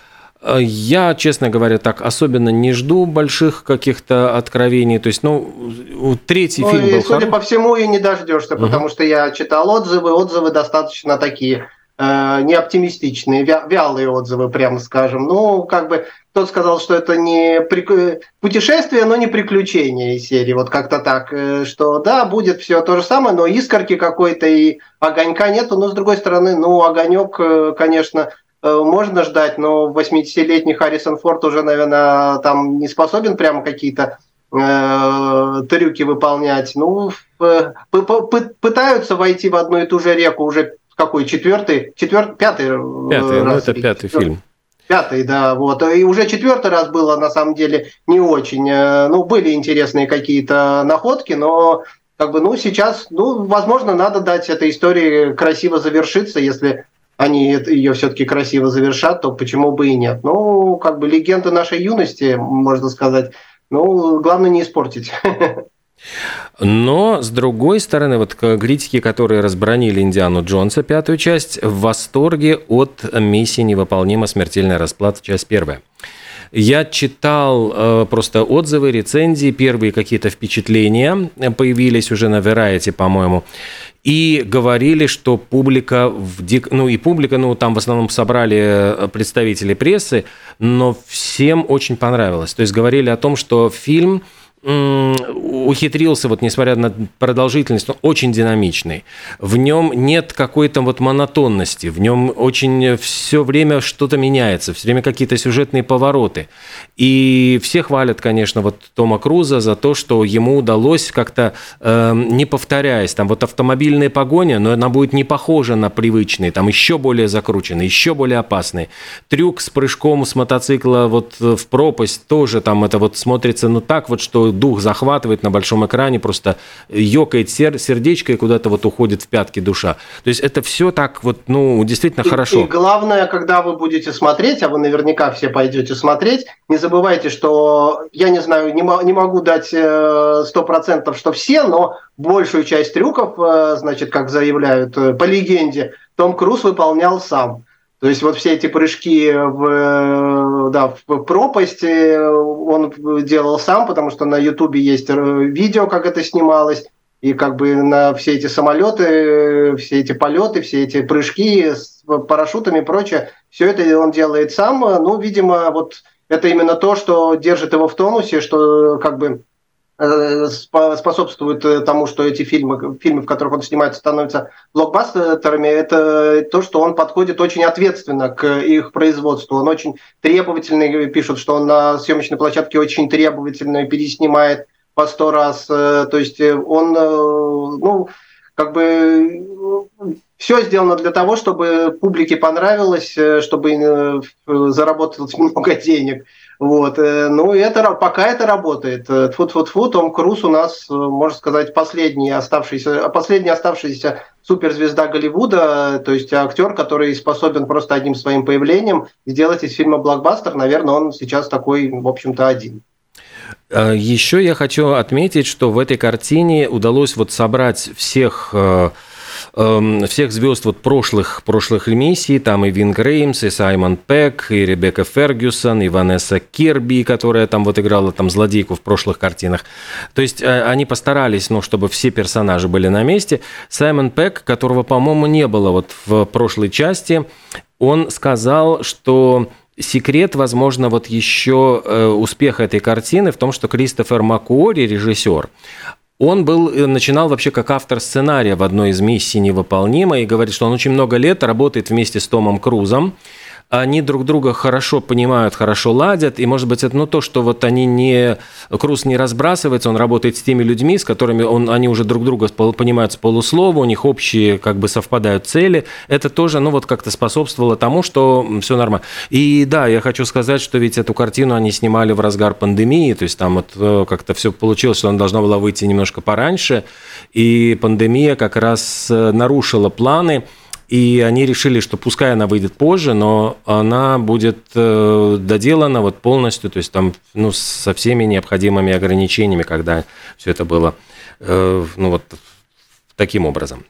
Э, 0.44 0.58
я, 0.60 1.14
честно 1.14 1.48
говоря, 1.48 1.78
так 1.78 2.02
особенно 2.02 2.50
не 2.50 2.72
жду 2.72 3.06
больших 3.06 3.64
каких-то 3.64 4.36
откровений. 4.36 4.98
То 4.98 5.06
есть, 5.06 5.22
ну, 5.22 6.18
третий 6.26 6.62
ну, 6.62 6.70
фильм 6.70 6.90
был 6.90 7.02
Судя 7.02 7.26
хорош. 7.26 7.32
по 7.32 7.40
всему, 7.40 7.76
и 7.76 7.86
не 7.86 7.98
дождешься, 7.98 8.54
угу. 8.54 8.64
потому 8.64 8.88
что 8.88 9.02
я 9.04 9.30
читал 9.30 9.70
отзывы, 9.70 10.12
отзывы 10.12 10.50
достаточно 10.50 11.16
такие 11.16 11.68
э, 11.96 12.42
неоптимистичные, 12.42 13.44
вялые 13.44 14.10
отзывы, 14.10 14.50
прямо 14.50 14.80
скажем. 14.80 15.24
Ну, 15.24 15.62
как 15.62 15.88
бы 15.88 16.06
тот 16.34 16.48
сказал, 16.48 16.78
что 16.78 16.94
это 16.94 17.16
не 17.16 17.62
при... 17.62 18.20
путешествие, 18.40 19.06
но 19.06 19.16
не 19.16 19.28
приключение 19.28 20.16
из 20.16 20.26
серии. 20.26 20.52
Вот 20.52 20.68
как-то 20.68 20.98
так, 20.98 21.32
э, 21.32 21.64
что 21.64 22.00
да, 22.00 22.26
будет 22.26 22.60
все 22.60 22.82
то 22.82 22.96
же 22.96 23.02
самое, 23.02 23.34
но 23.34 23.46
искорки 23.46 23.96
какой-то 23.96 24.46
и 24.46 24.78
огонька 25.00 25.48
нету. 25.48 25.78
Но 25.78 25.88
с 25.88 25.94
другой 25.94 26.18
стороны, 26.18 26.54
ну, 26.54 26.82
огонек, 26.82 27.40
э, 27.40 27.72
конечно, 27.78 28.30
можно 28.64 29.24
ждать, 29.24 29.58
но 29.58 29.92
80-летний 29.92 30.74
Харрисон 30.74 31.18
Форд 31.18 31.44
уже, 31.44 31.62
наверное, 31.62 32.38
там 32.38 32.78
не 32.78 32.88
способен 32.88 33.36
прямо 33.36 33.62
какие-то 33.62 34.18
э, 34.52 35.62
трюки 35.68 36.02
выполнять. 36.02 36.72
Ну, 36.74 37.12
пытаются 37.38 39.16
войти 39.16 39.48
в 39.50 39.56
одну 39.56 39.78
и 39.78 39.86
ту 39.86 39.98
же 39.98 40.14
реку 40.14 40.44
уже 40.44 40.76
какой 40.96 41.24
четвертый, 41.24 41.92
четвертый, 41.96 42.36
пятый, 42.36 42.66
э, 42.66 43.10
пятый, 43.10 43.38
ну, 43.40 43.44
раз. 43.44 43.66
Ну, 43.66 43.72
это 43.72 43.74
пятый 43.74 44.08
четвертый. 44.08 44.08
фильм. 44.08 44.42
Пятый, 44.86 45.22
да, 45.24 45.54
вот. 45.54 45.82
И 45.82 46.04
уже 46.04 46.26
четвертый 46.26 46.70
раз 46.70 46.88
было, 46.88 47.16
на 47.16 47.30
самом 47.30 47.54
деле, 47.54 47.90
не 48.06 48.20
очень. 48.20 48.68
Э, 48.68 49.08
ну, 49.08 49.24
были 49.24 49.52
интересные 49.52 50.06
какие-то 50.06 50.82
находки, 50.84 51.32
но 51.32 51.84
как 52.16 52.32
бы, 52.32 52.40
ну, 52.40 52.56
сейчас, 52.56 53.08
ну, 53.10 53.44
возможно, 53.44 53.94
надо 53.94 54.20
дать 54.20 54.48
этой 54.48 54.70
истории 54.70 55.32
красиво 55.32 55.80
завершиться, 55.80 56.38
если 56.38 56.86
они 57.16 57.52
ее 57.52 57.92
все-таки 57.92 58.24
красиво 58.24 58.70
завершат, 58.70 59.22
то 59.22 59.32
почему 59.32 59.72
бы 59.72 59.88
и 59.88 59.96
нет? 59.96 60.20
Ну, 60.22 60.76
как 60.76 60.98
бы 60.98 61.08
легенда 61.08 61.50
нашей 61.50 61.82
юности, 61.82 62.36
можно 62.38 62.88
сказать. 62.88 63.32
Ну, 63.70 64.20
главное 64.20 64.50
не 64.50 64.62
испортить. 64.62 65.12
Но, 66.60 67.22
с 67.22 67.30
другой 67.30 67.80
стороны, 67.80 68.18
вот 68.18 68.34
критики, 68.34 69.00
которые 69.00 69.40
разбронили 69.40 70.00
Индиану 70.00 70.44
Джонса, 70.44 70.82
пятую 70.82 71.18
часть, 71.18 71.62
в 71.62 71.80
восторге 71.80 72.56
от 72.68 73.04
миссии 73.12 73.62
«Невыполнима 73.62 74.26
смертельная 74.26 74.78
расплата», 74.78 75.20
часть 75.22 75.46
первая. 75.46 75.80
Я 76.52 76.84
читал 76.84 77.72
э, 77.74 78.06
просто 78.08 78.44
отзывы, 78.44 78.92
рецензии, 78.92 79.50
первые 79.50 79.90
какие-то 79.90 80.30
впечатления 80.30 81.30
появились 81.56 82.12
уже 82.12 82.28
на 82.28 82.38
Variety, 82.38 82.92
по-моему. 82.92 83.42
И 84.04 84.42
говорили, 84.44 85.06
что 85.06 85.38
публика, 85.38 86.10
в 86.10 86.44
дик... 86.44 86.70
ну 86.70 86.88
и 86.88 86.98
публика, 86.98 87.38
ну 87.38 87.54
там 87.54 87.72
в 87.72 87.78
основном 87.78 88.10
собрали 88.10 88.58
э, 88.58 89.08
представители 89.08 89.72
прессы, 89.72 90.24
но 90.58 90.94
всем 91.06 91.64
очень 91.66 91.96
понравилось. 91.96 92.52
То 92.52 92.60
есть 92.60 92.74
говорили 92.74 93.08
о 93.08 93.16
том, 93.16 93.34
что 93.34 93.70
фильм 93.70 94.22
ухитрился, 94.64 96.28
вот 96.28 96.40
несмотря 96.40 96.74
на 96.76 96.92
продолжительность, 97.18 97.88
он 97.90 97.96
очень 98.02 98.32
динамичный. 98.32 99.04
В 99.38 99.56
нем 99.56 99.92
нет 99.94 100.32
какой-то 100.32 100.80
вот 100.80 101.00
монотонности, 101.00 101.88
в 101.88 102.00
нем 102.00 102.32
очень 102.34 102.96
все 102.96 103.44
время 103.44 103.80
что-то 103.80 104.16
меняется, 104.16 104.72
все 104.72 104.88
время 104.88 105.02
какие-то 105.02 105.36
сюжетные 105.36 105.82
повороты. 105.82 106.48
И 106.96 107.60
все 107.62 107.82
хвалят, 107.82 108.20
конечно, 108.20 108.62
вот 108.62 108.76
Тома 108.94 109.18
Круза 109.18 109.60
за 109.60 109.76
то, 109.76 109.94
что 109.94 110.24
ему 110.24 110.56
удалось 110.56 111.12
как-то, 111.12 111.52
э, 111.80 112.12
не 112.14 112.46
повторяясь, 112.46 113.14
там 113.14 113.28
вот 113.28 113.42
автомобильная 113.42 114.08
погоня, 114.08 114.58
но 114.58 114.72
она 114.72 114.88
будет 114.88 115.12
не 115.12 115.24
похожа 115.24 115.76
на 115.76 115.90
привычные, 115.90 116.52
там 116.52 116.68
еще 116.68 116.96
более 116.96 117.28
закрученные, 117.28 117.86
еще 117.86 118.14
более 118.14 118.38
опасные. 118.38 118.88
Трюк 119.28 119.60
с 119.60 119.68
прыжком 119.68 120.24
с 120.24 120.34
мотоцикла 120.34 121.06
вот 121.08 121.34
в 121.38 121.66
пропасть 121.66 122.26
тоже 122.28 122.62
там 122.62 122.84
это 122.84 122.98
вот 122.98 123.18
смотрится, 123.18 123.68
ну 123.68 123.80
так 123.80 124.08
вот, 124.08 124.22
что 124.22 124.53
дух 124.54 124.80
захватывает 124.80 125.42
на 125.42 125.50
большом 125.50 125.84
экране, 125.84 126.18
просто 126.18 126.56
ёкает 126.88 127.50
сер 127.50 127.78
сердечко 127.78 128.32
и 128.32 128.36
куда-то 128.36 128.68
вот 128.68 128.86
уходит 128.86 129.22
в 129.22 129.28
пятки 129.28 129.60
душа. 129.60 129.96
То 130.22 130.28
есть 130.28 130.40
это 130.40 130.62
все 130.62 130.90
так 130.90 131.22
вот, 131.24 131.40
ну, 131.46 131.82
действительно 131.84 132.24
и, 132.24 132.28
хорошо. 132.28 132.60
И 132.60 132.64
главное, 132.64 133.26
когда 133.26 133.62
вы 133.62 133.76
будете 133.76 134.12
смотреть, 134.12 134.62
а 134.62 134.68
вы 134.68 134.78
наверняка 134.78 135.30
все 135.30 135.48
пойдете 135.48 135.94
смотреть, 135.94 136.46
не 136.68 136.76
забывайте, 136.76 137.28
что 137.28 138.06
я 138.12 138.30
не 138.30 138.40
знаю, 138.40 138.74
не, 138.74 138.82
не 138.82 139.12
могу 139.12 139.40
дать 139.40 139.70
э, 139.72 140.44
сто 140.46 140.62
процентов, 140.62 141.16
что 141.18 141.32
все, 141.32 141.64
но 141.64 141.96
большую 142.16 142.64
часть 142.64 142.94
трюков, 142.94 143.34
э, 143.38 143.76
значит, 143.78 144.10
как 144.10 144.30
заявляют 144.30 144.96
э, 144.96 145.14
по 145.14 145.24
легенде, 145.24 145.92
Том 146.16 146.34
Круз 146.34 146.64
выполнял 146.64 147.20
сам. 147.20 147.64
То 148.04 148.10
есть 148.10 148.20
вот 148.20 148.36
все 148.36 148.52
эти 148.52 148.66
прыжки 148.66 149.32
в, 149.32 150.68
да, 150.68 150.94
в 151.06 151.22
пропасть 151.22 151.82
он 151.82 152.92
делал 153.24 153.58
сам, 153.58 153.86
потому 153.86 154.10
что 154.10 154.26
на 154.26 154.36
Ютубе 154.36 154.78
есть 154.78 155.08
видео, 155.08 155.86
как 155.86 156.04
это 156.04 156.22
снималось, 156.22 156.84
и 157.22 157.32
как 157.32 157.56
бы 157.56 157.74
на 157.76 158.12
все 158.12 158.34
эти 158.34 158.46
самолеты, 158.46 159.76
все 159.76 160.00
эти 160.00 160.12
полеты, 160.12 160.60
все 160.60 160.84
эти 160.84 161.00
прыжки 161.00 161.70
с 161.70 162.04
парашютами 162.28 162.80
и 162.80 162.84
прочее, 162.84 163.30
все 163.48 163.70
это 163.70 163.98
он 163.98 164.10
делает 164.10 164.52
сам. 164.52 164.80
Ну, 164.80 165.18
видимо, 165.18 165.70
вот 165.70 166.02
это 166.28 166.48
именно 166.48 166.74
то, 166.74 166.96
что 166.96 167.36
держит 167.36 167.72
его 167.72 167.88
в 167.88 167.96
тонусе, 167.96 168.42
что 168.42 168.98
как 168.98 169.16
бы 169.16 169.44
Э, 169.53 169.53
способствует 169.96 171.64
э, 171.64 171.80
тому, 171.80 172.06
что 172.06 172.24
эти 172.24 172.42
фильмы, 172.42 172.98
фильмы, 173.00 173.22
в 173.22 173.26
которых 173.26 173.54
он 173.54 173.62
снимается, 173.62 174.00
становятся 174.00 174.50
блокбастерами, 174.72 175.68
это 175.68 176.44
то, 176.50 176.62
что 176.62 176.80
он 176.80 176.96
подходит 176.96 177.40
очень 177.40 177.62
ответственно 177.62 178.28
к 178.28 178.44
их 178.58 178.90
производству. 178.90 179.56
Он 179.56 179.68
очень 179.68 180.00
требовательный, 180.20 181.06
пишут, 181.06 181.38
что 181.38 181.54
он 181.54 181.66
на 181.66 181.98
съемочной 181.98 182.36
площадке 182.36 182.80
очень 182.80 183.08
требовательно 183.08 183.86
переснимает 183.86 184.66
по 184.94 185.06
сто 185.06 185.30
раз. 185.30 185.66
Э, 185.70 186.06
то 186.10 186.18
есть 186.18 186.40
он, 186.40 186.92
ну, 186.92 188.08
как 188.56 188.72
бы 188.72 189.46
все 190.38 190.60
сделано 190.62 190.96
для 190.96 191.12
того, 191.12 191.36
чтобы 191.36 191.96
публике 192.00 192.36
понравилось, 192.36 193.16
чтобы 193.42 194.22
заработать 194.46 195.38
много 195.38 195.76
денег. 195.76 196.24
Вот. 196.58 196.98
Э, 196.98 197.28
ну, 197.28 197.52
это, 197.52 197.92
пока 197.94 198.26
это 198.26 198.46
работает. 198.46 199.08
Тфу-тфу-тфу, 199.08 199.90
Том 199.90 200.12
Круз 200.12 200.44
у 200.44 200.48
нас, 200.48 200.86
можно 200.88 201.36
сказать, 201.36 201.74
последний 201.74 202.30
оставшийся, 202.30 203.08
последний 203.08 203.50
оставшийся 203.50 204.22
суперзвезда 204.42 205.08
Голливуда, 205.08 206.02
то 206.04 206.12
есть 206.12 206.32
актер, 206.32 206.74
который 206.74 207.14
способен 207.14 207.66
просто 207.66 207.94
одним 207.94 208.14
своим 208.14 208.44
появлением 208.44 209.06
сделать 209.26 209.64
из 209.64 209.74
фильма 209.74 209.98
блокбастер. 209.98 210.54
Наверное, 210.54 210.94
он 210.94 211.12
сейчас 211.12 211.48
такой, 211.48 211.90
в 211.90 212.06
общем-то, 212.06 212.46
один. 212.46 212.82
А, 213.70 213.92
Еще 213.92 214.44
я 214.44 214.54
хочу 214.54 214.88
отметить, 214.92 215.46
что 215.46 215.70
в 215.70 215.78
этой 215.78 215.96
картине 215.96 216.68
удалось 216.68 217.16
вот 217.16 217.32
собрать 217.32 217.90
всех 217.96 218.54
эм, 219.56 220.06
всех 220.06 220.32
звезд 220.32 220.64
вот 220.64 220.78
прошлых, 220.78 221.42
прошлых 221.44 221.88
ремиссий, 221.88 222.38
там 222.38 222.64
и 222.64 222.70
Вин 222.70 222.92
Греймс, 222.92 223.42
и 223.42 223.50
Саймон 223.50 223.96
Пек, 223.96 224.46
и 224.50 224.64
Ребекка 224.66 225.04
Фергюсон, 225.04 225.82
и 225.82 225.88
Ванесса 225.88 226.40
Кирби, 226.40 227.02
которая 227.04 227.46
там 227.46 227.64
вот 227.64 227.78
играла 227.78 228.12
там 228.12 228.30
злодейку 228.30 228.74
в 228.74 228.80
прошлых 228.80 229.18
картинах. 229.18 229.64
То 230.14 230.22
есть 230.22 230.42
э, 230.42 230.62
они 230.64 230.86
постарались, 230.86 231.50
ну, 231.50 231.62
чтобы 231.62 231.88
все 231.88 232.10
персонажи 232.10 232.68
были 232.68 232.88
на 232.88 233.02
месте. 233.02 233.40
Саймон 233.68 234.10
Пек, 234.10 234.42
которого, 234.44 234.82
по-моему, 234.82 235.26
не 235.26 235.46
было 235.48 235.70
вот 235.70 235.92
в 236.06 236.24
прошлой 236.24 236.70
части, 236.70 237.24
он 237.78 238.10
сказал, 238.10 238.82
что 238.82 239.50
секрет, 239.78 240.34
возможно, 240.34 240.88
вот 240.88 241.06
еще 241.06 241.82
э, 241.84 242.06
успеха 242.06 242.62
этой 242.62 242.80
картины 242.80 243.32
в 243.32 243.36
том, 243.36 243.52
что 243.52 243.68
Кристофер 243.68 244.22
Макуори, 244.22 244.82
режиссер, 244.82 245.48
он 246.18 246.44
был, 246.44 246.70
э, 246.70 246.86
начинал 246.86 247.28
вообще 247.28 247.50
как 247.50 247.70
автор 247.70 248.00
сценария 248.00 248.54
в 248.54 248.62
одной 248.62 248.90
из 248.90 249.00
миссий 249.00 249.40
невыполнимой 249.40 250.22
и 250.22 250.26
говорит, 250.26 250.54
что 250.54 250.66
он 250.66 250.72
очень 250.72 250.92
много 250.92 251.16
лет 251.16 251.42
работает 251.42 251.90
вместе 251.90 252.20
с 252.20 252.28
Томом 252.28 252.58
Крузом 252.58 253.14
они 253.80 254.02
друг 254.02 254.24
друга 254.24 254.52
хорошо 254.52 255.00
понимают, 255.00 255.54
хорошо 255.54 255.92
ладят, 255.92 256.38
и, 256.38 256.46
может 256.46 256.68
быть, 256.68 256.84
это 256.84 256.96
ну, 256.96 257.06
то, 257.06 257.20
что 257.20 257.42
вот 257.42 257.64
они 257.64 257.86
не... 257.86 258.38
Круз 258.70 259.04
не 259.04 259.16
разбрасывается, 259.16 259.90
он 259.90 259.96
работает 259.96 260.36
с 260.36 260.42
теми 260.42 260.62
людьми, 260.62 260.98
с 260.98 261.04
которыми 261.04 261.42
он, 261.42 261.70
они 261.70 261.88
уже 261.88 262.04
друг 262.04 262.24
друга 262.24 262.48
понимают 262.48 263.12
с 263.12 263.16
полуслова, 263.16 263.78
у 263.78 263.84
них 263.84 264.04
общие 264.04 264.58
как 264.58 264.76
бы 264.76 264.88
совпадают 264.88 265.46
цели. 265.46 265.84
Это 266.08 266.28
тоже, 266.28 266.60
ну, 266.60 266.70
вот 266.70 266.86
как-то 266.86 267.10
способствовало 267.10 267.76
тому, 267.76 268.02
что 268.02 268.46
все 268.60 268.76
нормально. 268.76 269.04
И 269.30 269.64
да, 269.64 269.86
я 269.86 270.00
хочу 270.00 270.24
сказать, 270.24 270.60
что 270.60 270.78
ведь 270.78 270.98
эту 270.98 271.14
картину 271.14 271.54
они 271.54 271.72
снимали 271.72 272.12
в 272.12 272.20
разгар 272.20 272.54
пандемии, 272.54 273.12
то 273.14 273.24
есть 273.24 273.38
там 273.38 273.54
вот 273.56 273.70
э, 273.76 274.04
как-то 274.08 274.34
все 274.34 274.52
получилось, 274.52 274.98
что 274.98 275.08
она 275.08 275.18
должна 275.18 275.40
была 275.40 275.58
выйти 275.58 275.84
немножко 275.84 276.20
пораньше, 276.20 276.84
и 277.32 277.78
пандемия 277.80 278.36
как 278.36 278.56
раз 278.56 279.08
э, 279.10 279.32
нарушила 279.32 279.88
планы, 279.88 280.44
и 280.94 281.20
они 281.22 281.44
решили, 281.44 281.80
что 281.80 281.96
пускай 281.96 282.32
она 282.34 282.46
выйдет 282.46 282.74
позже, 282.74 283.14
но 283.14 283.56
она 283.66 284.20
будет 284.20 284.58
э, 284.76 285.36
доделана 285.40 286.02
вот 286.02 286.18
полностью, 286.18 286.70
то 286.70 286.76
есть 286.76 286.92
там 286.92 287.14
ну, 287.34 287.50
со 287.50 287.94
всеми 287.94 288.22
необходимыми 288.22 288.92
ограничениями, 288.92 289.64
когда 289.64 290.04
все 290.36 290.52
это 290.52 290.64
было 290.64 290.94
э, 291.40 291.84
ну, 291.96 292.10
вот 292.10 292.22
таким 293.16 293.44
образом. 293.44 293.84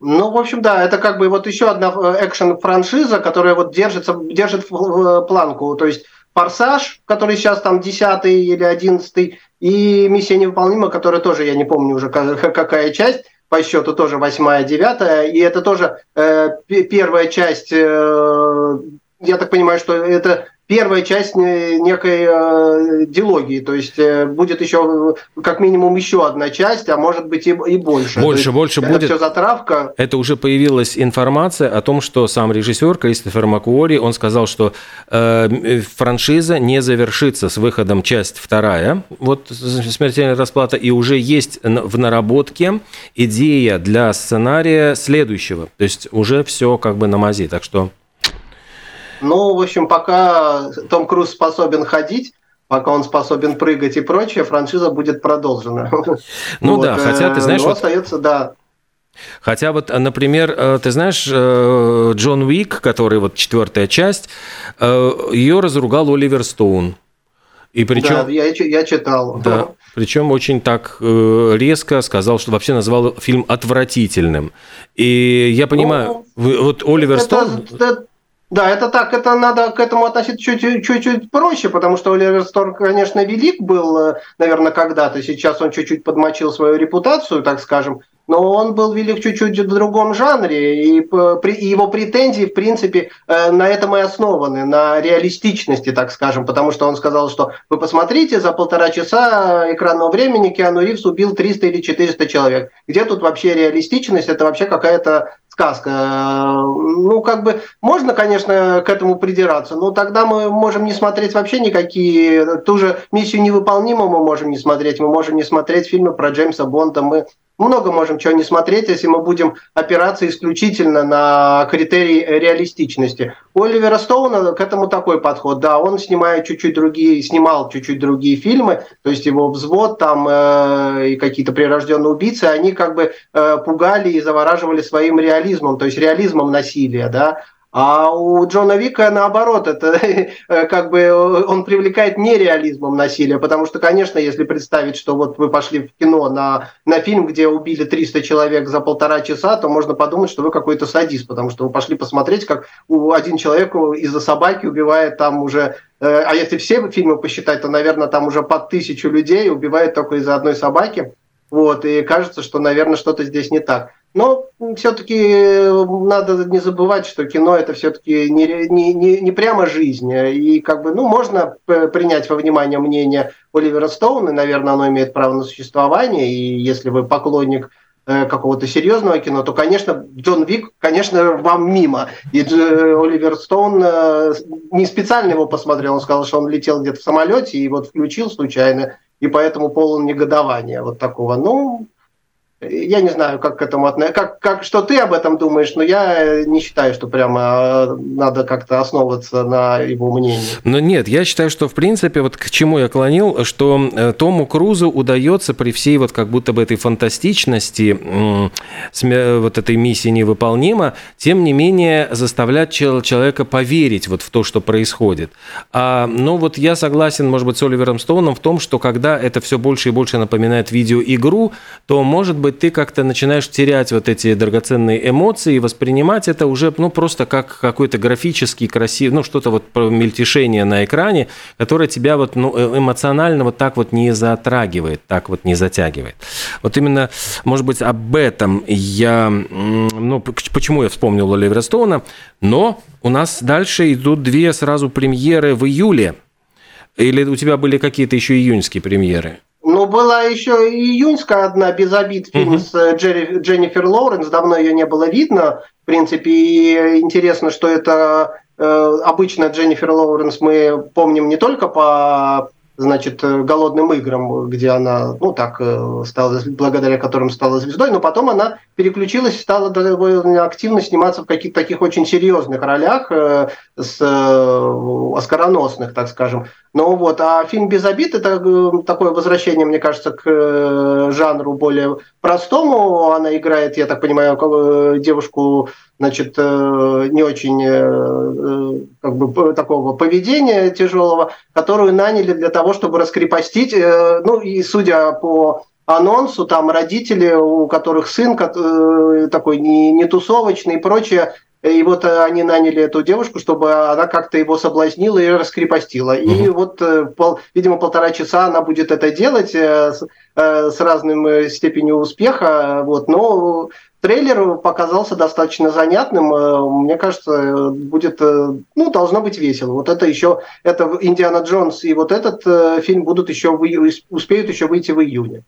Ну, 0.00 0.30
в 0.30 0.38
общем, 0.38 0.62
да, 0.62 0.82
это 0.82 0.96
как 0.96 1.18
бы 1.18 1.28
вот 1.28 1.46
еще 1.46 1.68
одна 1.68 1.92
э, 1.94 2.26
экшен-франшиза, 2.26 3.18
которая 3.18 3.54
вот 3.54 3.74
держится, 3.74 4.18
держит 4.18 4.66
планку. 4.66 5.76
То 5.76 5.84
есть 5.84 6.06
«Форсаж», 6.32 7.02
который 7.04 7.36
сейчас 7.36 7.60
там 7.60 7.80
десятый 7.80 8.46
или 8.46 8.64
одиннадцатый, 8.64 9.40
и 9.60 10.08
«Миссия 10.08 10.38
невыполнима», 10.38 10.88
которая 10.88 11.20
тоже, 11.20 11.44
я 11.44 11.54
не 11.54 11.66
помню 11.66 11.94
уже 11.94 12.08
какая 12.08 12.94
часть, 12.94 13.24
по 13.54 13.62
счету 13.62 13.92
тоже 13.92 14.18
восьмая, 14.18 14.64
девятая, 14.64 15.28
и 15.28 15.38
это 15.38 15.62
тоже 15.62 16.00
э, 16.16 16.50
первая 16.66 17.28
часть, 17.28 17.70
э, 17.70 18.78
я 19.20 19.36
так 19.38 19.50
понимаю, 19.50 19.78
что 19.78 19.94
это 19.94 20.48
первая 20.66 21.02
часть 21.02 21.34
некой 21.34 22.26
э, 22.26 23.06
дилогии, 23.06 23.60
то 23.60 23.74
есть 23.74 23.98
э, 23.98 24.24
будет 24.26 24.60
еще 24.60 25.14
как 25.42 25.60
минимум 25.60 25.94
еще 25.96 26.26
одна 26.26 26.50
часть, 26.50 26.88
а 26.88 26.96
может 26.96 27.26
быть 27.26 27.46
и, 27.46 27.50
и 27.50 27.76
больше. 27.76 28.20
Больше, 28.20 28.50
больше 28.50 28.80
это 28.80 28.88
будет. 28.88 29.04
все 29.04 29.18
затравка. 29.18 29.92
Это 29.96 30.16
уже 30.16 30.36
появилась 30.36 30.96
информация 30.96 31.68
о 31.68 31.82
том, 31.82 32.00
что 32.00 32.26
сам 32.26 32.50
режиссер 32.52 32.96
Кристофер 32.96 33.46
Макуори, 33.46 33.98
он 33.98 34.14
сказал, 34.14 34.46
что 34.46 34.72
э, 35.10 35.80
франшиза 35.96 36.58
не 36.58 36.80
завершится 36.80 37.48
с 37.48 37.58
выходом 37.58 38.02
часть 38.02 38.38
вторая, 38.38 39.02
вот 39.18 39.48
смертельная 39.50 40.36
расплата, 40.36 40.76
и 40.76 40.90
уже 40.90 41.18
есть 41.18 41.60
в 41.62 41.98
наработке 41.98 42.80
идея 43.14 43.78
для 43.78 44.12
сценария 44.12 44.94
следующего, 44.94 45.68
то 45.76 45.84
есть 45.84 46.08
уже 46.10 46.42
все 46.44 46.78
как 46.78 46.96
бы 46.96 47.06
на 47.06 47.18
мази, 47.18 47.48
так 47.48 47.64
что 47.64 47.90
ну, 49.24 49.54
в 49.54 49.60
общем, 49.60 49.88
пока 49.88 50.70
Том 50.88 51.06
Круз 51.06 51.30
способен 51.30 51.84
ходить, 51.84 52.32
пока 52.68 52.90
он 52.92 53.04
способен 53.04 53.56
прыгать 53.56 53.96
и 53.96 54.00
прочее, 54.00 54.44
франшиза 54.44 54.90
будет 54.90 55.22
продолжена. 55.22 55.90
Ну 56.60 56.76
вот, 56.76 56.82
да, 56.82 56.96
хотя 56.96 57.34
ты 57.34 57.40
знаешь... 57.40 57.62
Но 57.62 57.68
вот... 57.68 57.76
остается, 57.76 58.18
да. 58.18 58.54
Хотя 59.40 59.72
вот, 59.72 59.90
например, 59.90 60.54
э, 60.56 60.78
ты 60.82 60.90
знаешь, 60.90 61.28
э, 61.30 62.12
Джон 62.14 62.42
Уик, 62.42 62.80
который 62.80 63.18
вот 63.18 63.34
четвертая 63.34 63.86
часть, 63.86 64.28
э, 64.80 65.10
ее 65.32 65.60
разругал 65.60 66.12
Оливер 66.12 66.44
Стоун. 66.44 66.96
И 67.72 67.84
причем, 67.84 68.14
да, 68.14 68.26
я, 68.28 68.46
я 68.46 68.84
читал. 68.84 69.40
Да, 69.42 69.68
причем 69.96 70.30
очень 70.30 70.60
так 70.60 70.96
резко 71.00 72.02
сказал, 72.02 72.38
что 72.38 72.52
вообще 72.52 72.72
назвал 72.72 73.16
фильм 73.18 73.44
отвратительным. 73.48 74.52
И 74.94 75.52
я 75.52 75.66
понимаю, 75.66 76.24
ну, 76.36 76.62
вот 76.62 76.84
Оливер 76.86 77.16
это, 77.16 77.24
Стоун... 77.24 77.66
Это, 77.72 78.04
да, 78.50 78.70
это 78.70 78.88
так, 78.88 79.12
это 79.14 79.34
надо 79.34 79.70
к 79.70 79.80
этому 79.80 80.04
относиться 80.04 80.58
чуть-чуть 80.58 81.30
проще, 81.30 81.68
потому 81.68 81.96
что 81.96 82.12
Оливер 82.12 82.44
Стор, 82.44 82.74
конечно, 82.74 83.24
велик 83.24 83.60
был, 83.60 83.98
э, 83.98 84.20
наверное, 84.38 84.72
когда-то. 84.72 85.22
Сейчас 85.22 85.60
он 85.60 85.70
чуть-чуть 85.70 86.04
подмочил 86.04 86.52
свою 86.52 86.76
репутацию, 86.76 87.42
так 87.42 87.60
скажем 87.60 88.02
но 88.26 88.52
он 88.52 88.74
был 88.74 88.92
велик 88.92 89.22
чуть-чуть 89.22 89.58
в 89.58 89.68
другом 89.68 90.14
жанре, 90.14 90.82
и 90.82 90.94
его 90.96 91.88
претензии, 91.88 92.46
в 92.46 92.54
принципе, 92.54 93.10
э, 93.26 93.50
на 93.50 93.68
этом 93.68 93.96
и 93.96 94.00
основаны, 94.00 94.64
на 94.64 95.00
реалистичности, 95.00 95.92
так 95.92 96.10
скажем, 96.10 96.46
потому 96.46 96.72
что 96.72 96.86
он 96.86 96.96
сказал, 96.96 97.28
что 97.28 97.52
вы 97.68 97.78
посмотрите, 97.78 98.40
за 98.40 98.52
полтора 98.52 98.90
часа 98.90 99.72
экранного 99.72 100.10
времени 100.10 100.50
Киану 100.50 100.80
Ривз 100.80 101.04
убил 101.04 101.34
300 101.34 101.66
или 101.66 101.80
400 101.82 102.26
человек. 102.26 102.72
Где 102.88 103.04
тут 103.04 103.20
вообще 103.20 103.54
реалистичность? 103.54 104.28
Это 104.28 104.44
вообще 104.44 104.66
какая-то 104.66 105.36
сказка. 105.54 105.90
Ну, 106.56 107.22
как 107.22 107.44
бы, 107.44 107.62
можно, 107.80 108.12
конечно, 108.12 108.82
к 108.84 108.90
этому 108.90 109.14
придираться, 109.14 109.76
но 109.76 109.92
тогда 109.92 110.26
мы 110.26 110.50
можем 110.50 110.84
не 110.84 110.92
смотреть 110.92 111.32
вообще 111.32 111.60
никакие... 111.60 112.56
Ту 112.62 112.76
же 112.76 112.98
«Миссию 113.12 113.40
невыполнимую» 113.42 114.10
мы 114.10 114.18
можем 114.18 114.50
не 114.50 114.58
смотреть, 114.58 114.98
мы 114.98 115.06
можем 115.06 115.36
не 115.36 115.44
смотреть 115.44 115.86
фильмы 115.86 116.12
про 116.12 116.30
Джеймса 116.30 116.64
Бонда, 116.64 117.02
мы 117.02 117.26
много 117.58 117.92
можем 117.92 118.18
чего 118.18 118.34
не 118.34 118.42
смотреть, 118.42 118.88
если 118.88 119.06
мы 119.06 119.20
будем 119.22 119.54
опираться 119.74 120.26
исключительно 120.28 121.04
на 121.04 121.68
критерии 121.70 122.24
реалистичности. 122.24 123.34
У 123.54 123.62
Оливера 123.62 123.98
Стоуна 123.98 124.52
к 124.52 124.60
этому 124.60 124.88
такой 124.88 125.20
подход. 125.20 125.60
Да, 125.60 125.78
он 125.78 125.98
снимает 125.98 126.44
чуть-чуть 126.46 126.74
другие, 126.74 127.22
снимал 127.22 127.68
чуть-чуть 127.68 128.00
другие 128.00 128.36
фильмы, 128.36 128.82
то 129.02 129.10
есть 129.10 129.26
его 129.26 129.50
взвод 129.50 129.98
там 129.98 130.26
э, 130.28 131.10
и 131.10 131.16
какие-то 131.16 131.52
прирожденные 131.52 132.10
убийцы, 132.10 132.44
они 132.44 132.72
как 132.72 132.94
бы 132.94 133.12
э, 133.32 133.58
пугали 133.64 134.10
и 134.10 134.20
завораживали 134.20 134.82
своим 134.82 135.20
реализмом, 135.20 135.78
то 135.78 135.84
есть 135.84 135.98
реализмом 135.98 136.50
насилия, 136.50 137.08
да. 137.08 137.42
А 137.76 138.12
у 138.12 138.46
Джона 138.46 138.76
Вика 138.76 139.10
наоборот, 139.10 139.66
это 139.66 139.98
э, 140.48 140.66
как 140.68 140.90
бы 140.90 141.12
он 141.12 141.64
привлекает 141.64 142.16
нереализмом 142.16 142.96
насилия, 142.96 143.40
потому 143.40 143.66
что, 143.66 143.80
конечно, 143.80 144.20
если 144.20 144.44
представить, 144.44 144.94
что 144.94 145.16
вот 145.16 145.38
вы 145.38 145.50
пошли 145.50 145.88
в 145.88 145.92
кино 145.98 146.28
на, 146.28 146.70
на 146.86 147.00
фильм, 147.00 147.26
где 147.26 147.48
убили 147.48 147.82
300 147.82 148.22
человек 148.22 148.68
за 148.68 148.78
полтора 148.78 149.22
часа, 149.22 149.56
то 149.56 149.68
можно 149.68 149.94
подумать, 149.94 150.30
что 150.30 150.42
вы 150.44 150.52
какой-то 150.52 150.86
садист, 150.86 151.26
потому 151.26 151.50
что 151.50 151.64
вы 151.64 151.70
пошли 151.70 151.96
посмотреть, 151.96 152.46
как 152.46 152.68
один 152.88 153.38
человек 153.38 153.74
из-за 153.74 154.20
собаки 154.20 154.66
убивает 154.66 155.16
там 155.16 155.42
уже 155.42 155.74
э, 155.98 156.22
а 156.24 156.32
если 156.32 156.58
все 156.58 156.88
фильмы 156.92 157.20
посчитать, 157.20 157.62
то, 157.62 157.68
наверное, 157.68 158.06
там 158.06 158.28
уже 158.28 158.44
под 158.44 158.68
тысячу 158.68 159.10
людей 159.10 159.50
убивает 159.50 159.94
только 159.94 160.14
из-за 160.14 160.36
одной 160.36 160.54
собаки. 160.54 161.12
Вот, 161.50 161.84
и 161.84 162.02
кажется, 162.02 162.42
что, 162.42 162.60
наверное, 162.60 162.96
что-то 162.96 163.24
здесь 163.24 163.50
не 163.50 163.58
так. 163.58 163.90
Но 164.14 164.46
все-таки 164.76 165.18
э, 165.18 165.84
надо 165.84 166.44
не 166.44 166.60
забывать, 166.60 167.04
что 167.04 167.24
кино 167.24 167.56
это 167.56 167.74
все-таки 167.74 168.30
не, 168.30 168.46
не, 168.68 168.94
не, 168.94 169.20
не 169.20 169.32
прямо 169.32 169.66
жизнь. 169.66 170.10
И 170.12 170.60
как 170.60 170.84
бы, 170.84 170.94
ну, 170.94 171.08
можно 171.08 171.56
принять 171.66 172.30
во 172.30 172.36
внимание 172.36 172.78
мнение 172.78 173.32
Оливера 173.52 173.88
Стоуна, 173.88 174.30
наверное, 174.30 174.74
оно 174.74 174.86
имеет 174.86 175.12
право 175.12 175.34
на 175.34 175.42
существование. 175.42 176.32
И 176.32 176.58
если 176.60 176.90
вы 176.90 177.02
поклонник 177.02 177.70
э, 178.06 178.26
какого-то 178.26 178.68
серьезного 178.68 179.18
кино, 179.18 179.42
то, 179.42 179.52
конечно, 179.52 180.06
Джон 180.16 180.44
Вик, 180.44 180.70
конечно, 180.78 181.32
вам 181.32 181.72
мимо. 181.74 182.08
И 182.30 182.42
Оливер 182.42 183.34
Стоун 183.34 183.82
э, 183.84 184.32
не 184.70 184.86
специально 184.86 185.32
его 185.32 185.46
посмотрел, 185.46 185.94
он 185.94 186.00
сказал, 186.00 186.24
что 186.24 186.38
он 186.38 186.48
летел 186.48 186.80
где-то 186.80 187.00
в 187.00 187.02
самолете 187.02 187.58
и 187.58 187.68
вот 187.68 187.88
включил 187.88 188.30
случайно, 188.30 188.96
и 189.18 189.26
поэтому 189.26 189.70
полон 189.70 190.06
негодования 190.06 190.84
вот 190.84 191.00
такого. 191.00 191.34
Ну, 191.34 191.88
я 192.70 193.00
не 193.00 193.10
знаю, 193.10 193.38
как 193.38 193.58
к 193.58 193.62
этому 193.62 193.86
относиться, 193.86 194.14
как, 194.20 194.38
как, 194.38 194.64
что 194.64 194.82
ты 194.82 194.98
об 194.98 195.12
этом 195.12 195.38
думаешь, 195.38 195.74
но 195.74 195.82
я 195.82 196.44
не 196.44 196.60
считаю, 196.60 196.94
что 196.94 197.08
прямо 197.08 197.40
э, 197.88 197.96
надо 197.98 198.44
как-то 198.44 198.80
основываться 198.80 199.44
на 199.44 199.78
его 199.78 200.12
мнении. 200.12 200.40
Но 200.64 200.80
нет, 200.80 201.08
я 201.08 201.24
считаю, 201.24 201.50
что 201.50 201.68
в 201.68 201.74
принципе, 201.74 202.20
вот 202.20 202.36
к 202.36 202.50
чему 202.50 202.78
я 202.78 202.88
клонил, 202.88 203.44
что 203.44 203.90
э, 203.92 204.12
Тому 204.16 204.46
Крузу 204.46 204.90
удается 204.90 205.54
при 205.54 205.72
всей 205.72 205.98
вот 205.98 206.12
как 206.12 206.28
будто 206.28 206.52
бы 206.52 206.62
этой 206.62 206.76
фантастичности, 206.76 207.98
вот 209.40 209.58
этой 209.58 209.76
миссии 209.76 210.08
невыполнима, 210.08 210.94
тем 211.16 211.44
не 211.44 211.52
менее 211.52 212.08
заставлять 212.10 212.70
человека 212.70 213.44
поверить 213.44 214.08
вот 214.08 214.22
в 214.22 214.30
то, 214.30 214.44
что 214.44 214.60
происходит. 214.60 215.30
А, 215.72 216.06
ну 216.06 216.36
вот 216.36 216.58
я 216.58 216.76
согласен, 216.76 217.28
может 217.28 217.46
быть, 217.46 217.56
с 217.56 217.62
Оливером 217.62 217.98
Стоуном 217.98 218.34
в 218.34 218.40
том, 218.40 218.58
что 218.58 218.78
когда 218.78 219.18
это 219.18 219.40
все 219.40 219.58
больше 219.58 219.90
и 219.90 219.92
больше 219.92 220.18
напоминает 220.18 220.70
видеоигру, 220.70 221.52
то, 221.86 222.02
может 222.02 222.36
быть, 222.36 222.53
ты 222.58 222.70
как-то 222.70 223.04
начинаешь 223.04 223.48
терять 223.48 223.92
вот 223.92 224.08
эти 224.08 224.34
драгоценные 224.34 225.08
эмоции 225.08 225.54
и 225.54 225.58
воспринимать 225.58 226.28
это 226.28 226.46
уже, 226.46 226.72
ну, 226.76 226.90
просто 226.90 227.26
как 227.26 227.58
какой-то 227.60 227.98
графический, 227.98 228.68
красивый, 228.68 229.14
ну, 229.16 229.22
что-то 229.22 229.50
вот 229.50 229.64
мельтешение 229.74 230.64
на 230.64 230.84
экране, 230.84 231.28
которое 231.56 231.86
тебя 231.86 232.16
вот 232.16 232.36
ну, 232.36 232.54
э, 232.56 232.78
эмоционально 232.78 233.44
вот 233.44 233.56
так 233.56 233.76
вот 233.76 233.92
не 233.92 234.12
затрагивает, 234.12 235.02
так 235.06 235.28
вот 235.28 235.44
не 235.44 235.54
затягивает. 235.54 236.16
Вот 236.62 236.76
именно, 236.76 237.10
может 237.44 237.66
быть, 237.66 237.82
об 237.82 238.16
этом 238.16 238.64
я, 238.66 239.30
ну, 239.30 240.20
почему 240.20 240.82
я 240.82 240.88
вспомнил 240.88 241.32
Оливера 241.32 241.60
Стоуна, 241.60 242.02
но 242.40 242.82
у 243.02 243.08
нас 243.08 243.42
дальше 243.42 243.92
идут 243.92 244.22
две 244.22 244.52
сразу 244.52 244.88
премьеры 244.90 245.54
в 245.54 245.66
июле. 245.66 246.14
Или 246.96 247.24
у 247.24 247.36
тебя 247.36 247.56
были 247.56 247.78
какие-то 247.78 248.14
еще 248.14 248.34
июньские 248.34 248.80
премьеры? 248.80 249.40
Ну, 249.64 249.86
была 249.86 250.22
еще 250.22 250.52
июньская 250.68 251.46
одна 251.46 251.72
без 251.72 251.92
обид 251.92 252.28
фильм 252.30 252.54
uh-huh. 252.54 252.58
с 252.58 252.74
э, 252.74 252.96
Джерри, 252.96 253.38
Дженнифер 253.38 253.86
Лоуренс, 253.86 254.28
давно 254.28 254.58
ее 254.58 254.74
не 254.74 254.84
было 254.84 255.08
видно. 255.08 255.62
В 255.82 255.86
принципе, 255.86 256.30
и 256.30 257.00
интересно, 257.00 257.50
что 257.50 257.66
это 257.66 258.40
э, 258.58 258.98
обычно 259.04 259.46
Дженнифер 259.46 259.90
Лоуренс 259.90 260.42
мы 260.42 260.84
помним 260.92 261.30
не 261.30 261.38
только 261.38 261.68
по 261.68 262.50
значит, 262.76 263.22
э, 263.22 263.42
голодным 263.42 263.92
играм, 263.92 264.48
где 264.48 264.70
она, 264.70 265.14
ну, 265.20 265.32
так, 265.32 265.60
э, 265.60 266.02
стала, 266.06 266.40
благодаря 266.46 266.98
которым 266.98 267.30
стала 267.30 267.60
звездой, 267.60 267.90
но 267.90 268.00
потом 268.00 268.30
она 268.30 268.58
переключилась, 268.74 269.40
стала 269.40 269.70
довольно 269.70 270.44
активно 270.44 270.80
сниматься 270.80 271.22
в 271.22 271.26
каких-то 271.26 271.60
таких 271.60 271.82
очень 271.82 272.04
серьезных 272.04 272.60
ролях, 272.62 273.10
э, 273.10 273.48
с 273.76 274.00
оскароносных, 275.16 275.94
так 275.94 276.08
скажем. 276.08 276.46
Ну 276.74 276.96
вот, 276.96 277.20
а 277.20 277.44
фильм 277.44 277.68
«Без 277.68 277.84
обид»– 277.84 278.14
это 278.16 278.40
такое 278.84 279.12
возвращение, 279.12 279.64
мне 279.64 279.78
кажется, 279.78 280.10
к 280.10 281.12
жанру 281.12 281.52
более 281.52 281.98
простому. 282.20 283.12
Она 283.12 283.36
играет, 283.36 283.76
я 283.76 283.86
так 283.86 284.00
понимаю, 284.00 284.98
девушку 284.98 285.68
значит, 286.00 286.34
э, 286.36 287.08
не 287.12 287.22
очень 287.22 287.62
э, 287.62 287.70
э, 287.70 288.80
как 289.00 289.16
бы, 289.16 289.54
такого 289.54 289.92
поведения 289.92 290.70
тяжелого, 290.70 291.32
которую 291.52 291.92
наняли 291.92 292.32
для 292.32 292.50
того, 292.50 292.72
чтобы 292.72 292.98
раскрепостить. 292.98 293.72
Ну 293.72 294.40
и 294.40 294.60
судя 294.64 295.12
по 295.12 295.62
анонсу, 295.86 296.44
там 296.44 296.70
родители, 296.70 297.34
у 297.34 297.68
которых 297.68 298.08
сын 298.08 298.36
такой 298.36 299.58
не, 299.58 299.92
не 299.92 300.06
тусовочный 300.06 300.74
и 300.74 300.80
прочее, 300.80 301.34
и 301.64 301.82
вот 301.82 302.04
они 302.04 302.42
наняли 302.42 302.82
эту 302.82 303.02
девушку, 303.02 303.38
чтобы 303.38 303.72
она 303.72 304.06
как-то 304.06 304.38
его 304.38 304.58
соблазнила 304.58 305.18
и 305.18 305.30
раскрепостила. 305.30 306.12
Угу. 306.12 306.30
И 306.30 306.48
вот, 306.48 306.82
пол, 307.16 307.40
видимо, 307.54 307.78
полтора 307.78 308.10
часа 308.10 308.46
она 308.46 308.60
будет 308.60 308.92
это 308.92 309.10
делать 309.10 309.54
с, 309.54 310.02
с 310.36 310.80
разным 310.80 311.48
степенью 311.48 311.96
успеха. 311.96 312.82
Вот. 312.84 313.08
Но 313.08 313.70
трейлер 314.04 314.56
показался 314.58 315.16
достаточно 315.16 315.70
занятным. 315.70 316.34
Э, 316.34 316.68
мне 316.68 316.96
кажется, 316.96 317.70
будет, 317.70 318.20
э, 318.20 318.54
ну, 318.76 318.90
должно 318.90 319.22
быть 319.22 319.38
весело. 319.38 319.72
Вот 319.72 319.88
это 319.88 320.04
еще, 320.04 320.40
это 320.62 320.98
Индиана 321.00 321.38
Джонс 321.38 321.84
и 321.84 321.94
вот 321.94 322.12
этот 322.12 322.42
э, 322.44 322.82
фильм 322.82 323.04
будут 323.04 323.30
еще, 323.30 323.58
успеют 324.10 324.50
еще 324.50 324.66
выйти 324.66 324.92
в 324.92 325.00
июне. 325.00 325.42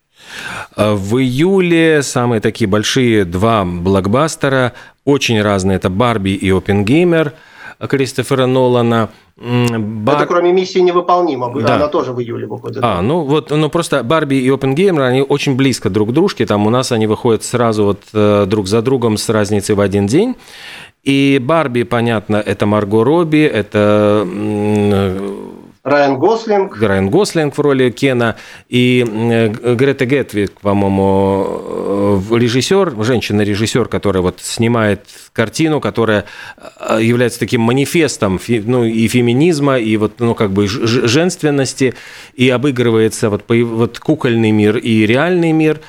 В 0.75 1.19
июле 1.19 2.03
самые 2.03 2.41
такие 2.41 2.67
большие 2.67 3.27
два 3.27 3.67
блокбастера, 3.67 4.73
очень 5.05 5.43
разные, 5.43 5.77
это 5.77 5.91
«Барби» 5.91 6.31
и 6.31 6.51
«Опенгеймер». 6.51 7.35
Кристофера 7.79 8.47
Нолана. 8.47 9.11
Бар... 9.37 10.17
Это 10.17 10.27
кроме 10.27 10.53
миссии 10.53 10.79
невыполнима, 10.79 11.53
да. 11.61 11.75
она 11.75 11.89
тоже 11.89 12.13
в 12.13 12.21
июле 12.21 12.47
выходит. 12.47 12.79
А, 12.83 13.03
ну 13.03 13.21
вот, 13.23 13.51
ну 13.51 13.69
просто 13.69 14.03
Барби 14.03 14.37
и 14.37 14.49
Опенгеймер, 14.49 15.03
они 15.03 15.23
очень 15.23 15.57
близко 15.57 15.91
друг 15.91 16.11
к 16.11 16.13
дружке, 16.13 16.47
там 16.47 16.67
у 16.67 16.71
нас 16.71 16.91
они 16.91 17.07
выходят 17.07 17.45
сразу 17.45 17.85
вот 17.85 18.01
э, 18.15 18.47
друг 18.47 18.67
за 18.67 18.81
другом 18.81 19.19
с 19.19 19.29
разницей 19.29 19.75
в 19.75 19.81
один 19.81 20.07
день. 20.07 20.37
И 21.05 21.39
Барби, 21.41 21.85
понятно, 21.85 22.37
это 22.37 22.67
Марго 22.67 23.05
Робби, 23.05 23.45
это 23.45 24.27
Райан 25.87 26.19
Гослинг. 26.19 26.83
Райан 26.83 27.11
Гослинг 27.11 27.57
в 27.57 27.61
роли 27.61 27.91
Кена. 27.91 28.35
И 28.69 29.07
э, 29.09 29.75
Грета 29.77 30.05
Гетвик, 30.05 30.61
по-моему, 30.61 32.23
э, 32.29 32.37
режиссер, 32.37 33.05
женщина-режиссер, 33.05 33.87
которая 33.87 34.21
вот 34.21 34.41
снимает 34.41 35.07
картину, 35.33 35.81
которая 35.81 36.25
э, 36.81 36.99
является 37.01 37.39
таким 37.39 37.61
манифестом 37.61 38.41
ну, 38.49 38.83
и 38.83 39.07
феминизма, 39.07 39.79
и 39.79 39.97
вот, 39.97 40.15
ну, 40.19 40.35
как 40.35 40.51
бы 40.51 40.67
женственности, 40.67 41.95
и 42.35 42.51
обыгрывается 42.51 43.31
вот, 43.31 43.45
вот 43.49 44.01
кукольный 44.01 44.51
мир 44.51 44.79
и 44.79 45.07
реальный 45.07 45.53
мир. 45.53 45.81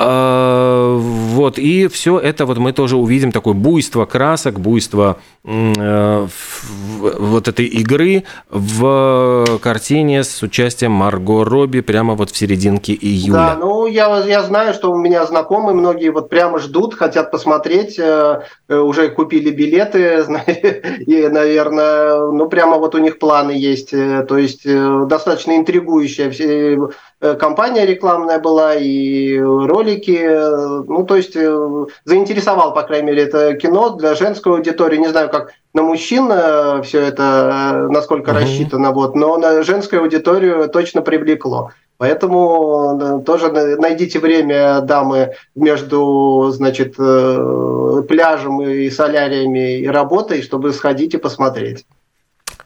А, 0.00 0.96
вот, 0.96 1.58
и 1.58 1.88
все 1.88 2.20
это 2.20 2.46
вот 2.46 2.58
мы 2.58 2.72
тоже 2.72 2.96
увидим 2.96 3.32
такое 3.32 3.54
буйство 3.54 4.04
красок, 4.04 4.60
буйство 4.60 5.18
э, 5.42 6.26
вот 7.02 7.48
этой 7.48 7.64
игры 7.64 8.22
в 8.48 9.58
картине 9.60 10.22
с 10.22 10.40
участием 10.40 10.92
Марго 10.92 11.44
Робби 11.44 11.80
прямо 11.80 12.14
вот 12.14 12.30
в 12.30 12.36
серединке 12.36 12.92
июля. 12.92 13.32
Да, 13.32 13.56
ну 13.58 13.88
я, 13.88 14.24
я 14.24 14.42
знаю, 14.44 14.72
что 14.72 14.92
у 14.92 14.96
меня 14.96 15.26
знакомые 15.26 15.74
многие 15.74 16.10
вот 16.10 16.28
прямо 16.28 16.60
ждут, 16.60 16.94
хотят 16.94 17.32
посмотреть, 17.32 17.98
э, 17.98 18.42
э, 18.68 18.78
уже 18.78 19.08
купили 19.08 19.50
билеты, 19.50 20.24
и, 21.06 21.26
наверное, 21.26 22.30
ну 22.30 22.48
прямо 22.48 22.76
вот 22.76 22.94
у 22.94 22.98
них 22.98 23.18
планы 23.18 23.50
есть, 23.50 23.90
то 23.90 24.38
есть 24.38 24.62
достаточно 24.64 25.56
интригующая 25.56 26.30
компания 27.20 27.84
рекламная 27.84 28.38
была, 28.38 28.74
и 28.74 29.38
ролики. 29.38 30.18
Э, 30.20 30.82
ну, 30.86 31.04
то 31.04 31.16
есть 31.16 31.34
э, 31.34 31.86
заинтересовал, 32.04 32.72
по 32.74 32.82
крайней 32.82 33.08
мере, 33.08 33.22
это 33.24 33.54
кино 33.54 33.90
для 33.90 34.14
женской 34.14 34.52
аудитории. 34.52 34.98
Не 34.98 35.08
знаю, 35.08 35.28
как 35.28 35.52
на 35.74 35.82
мужчин 35.82 36.28
все 36.82 37.00
это, 37.02 37.88
насколько 37.90 38.30
угу. 38.30 38.38
рассчитано, 38.38 38.92
вот, 38.92 39.14
но 39.14 39.36
на 39.36 39.62
женскую 39.62 40.02
аудиторию 40.02 40.68
точно 40.68 41.02
привлекло. 41.02 41.70
Поэтому 41.98 43.22
тоже 43.26 43.50
найдите 43.50 44.20
время, 44.20 44.80
дамы, 44.82 45.34
между 45.56 46.48
значит, 46.52 46.94
пляжем 46.94 48.62
и 48.62 48.88
соляриями 48.88 49.80
и 49.80 49.88
работой, 49.88 50.42
чтобы 50.42 50.72
сходить 50.72 51.14
и 51.14 51.18
посмотреть. 51.18 51.84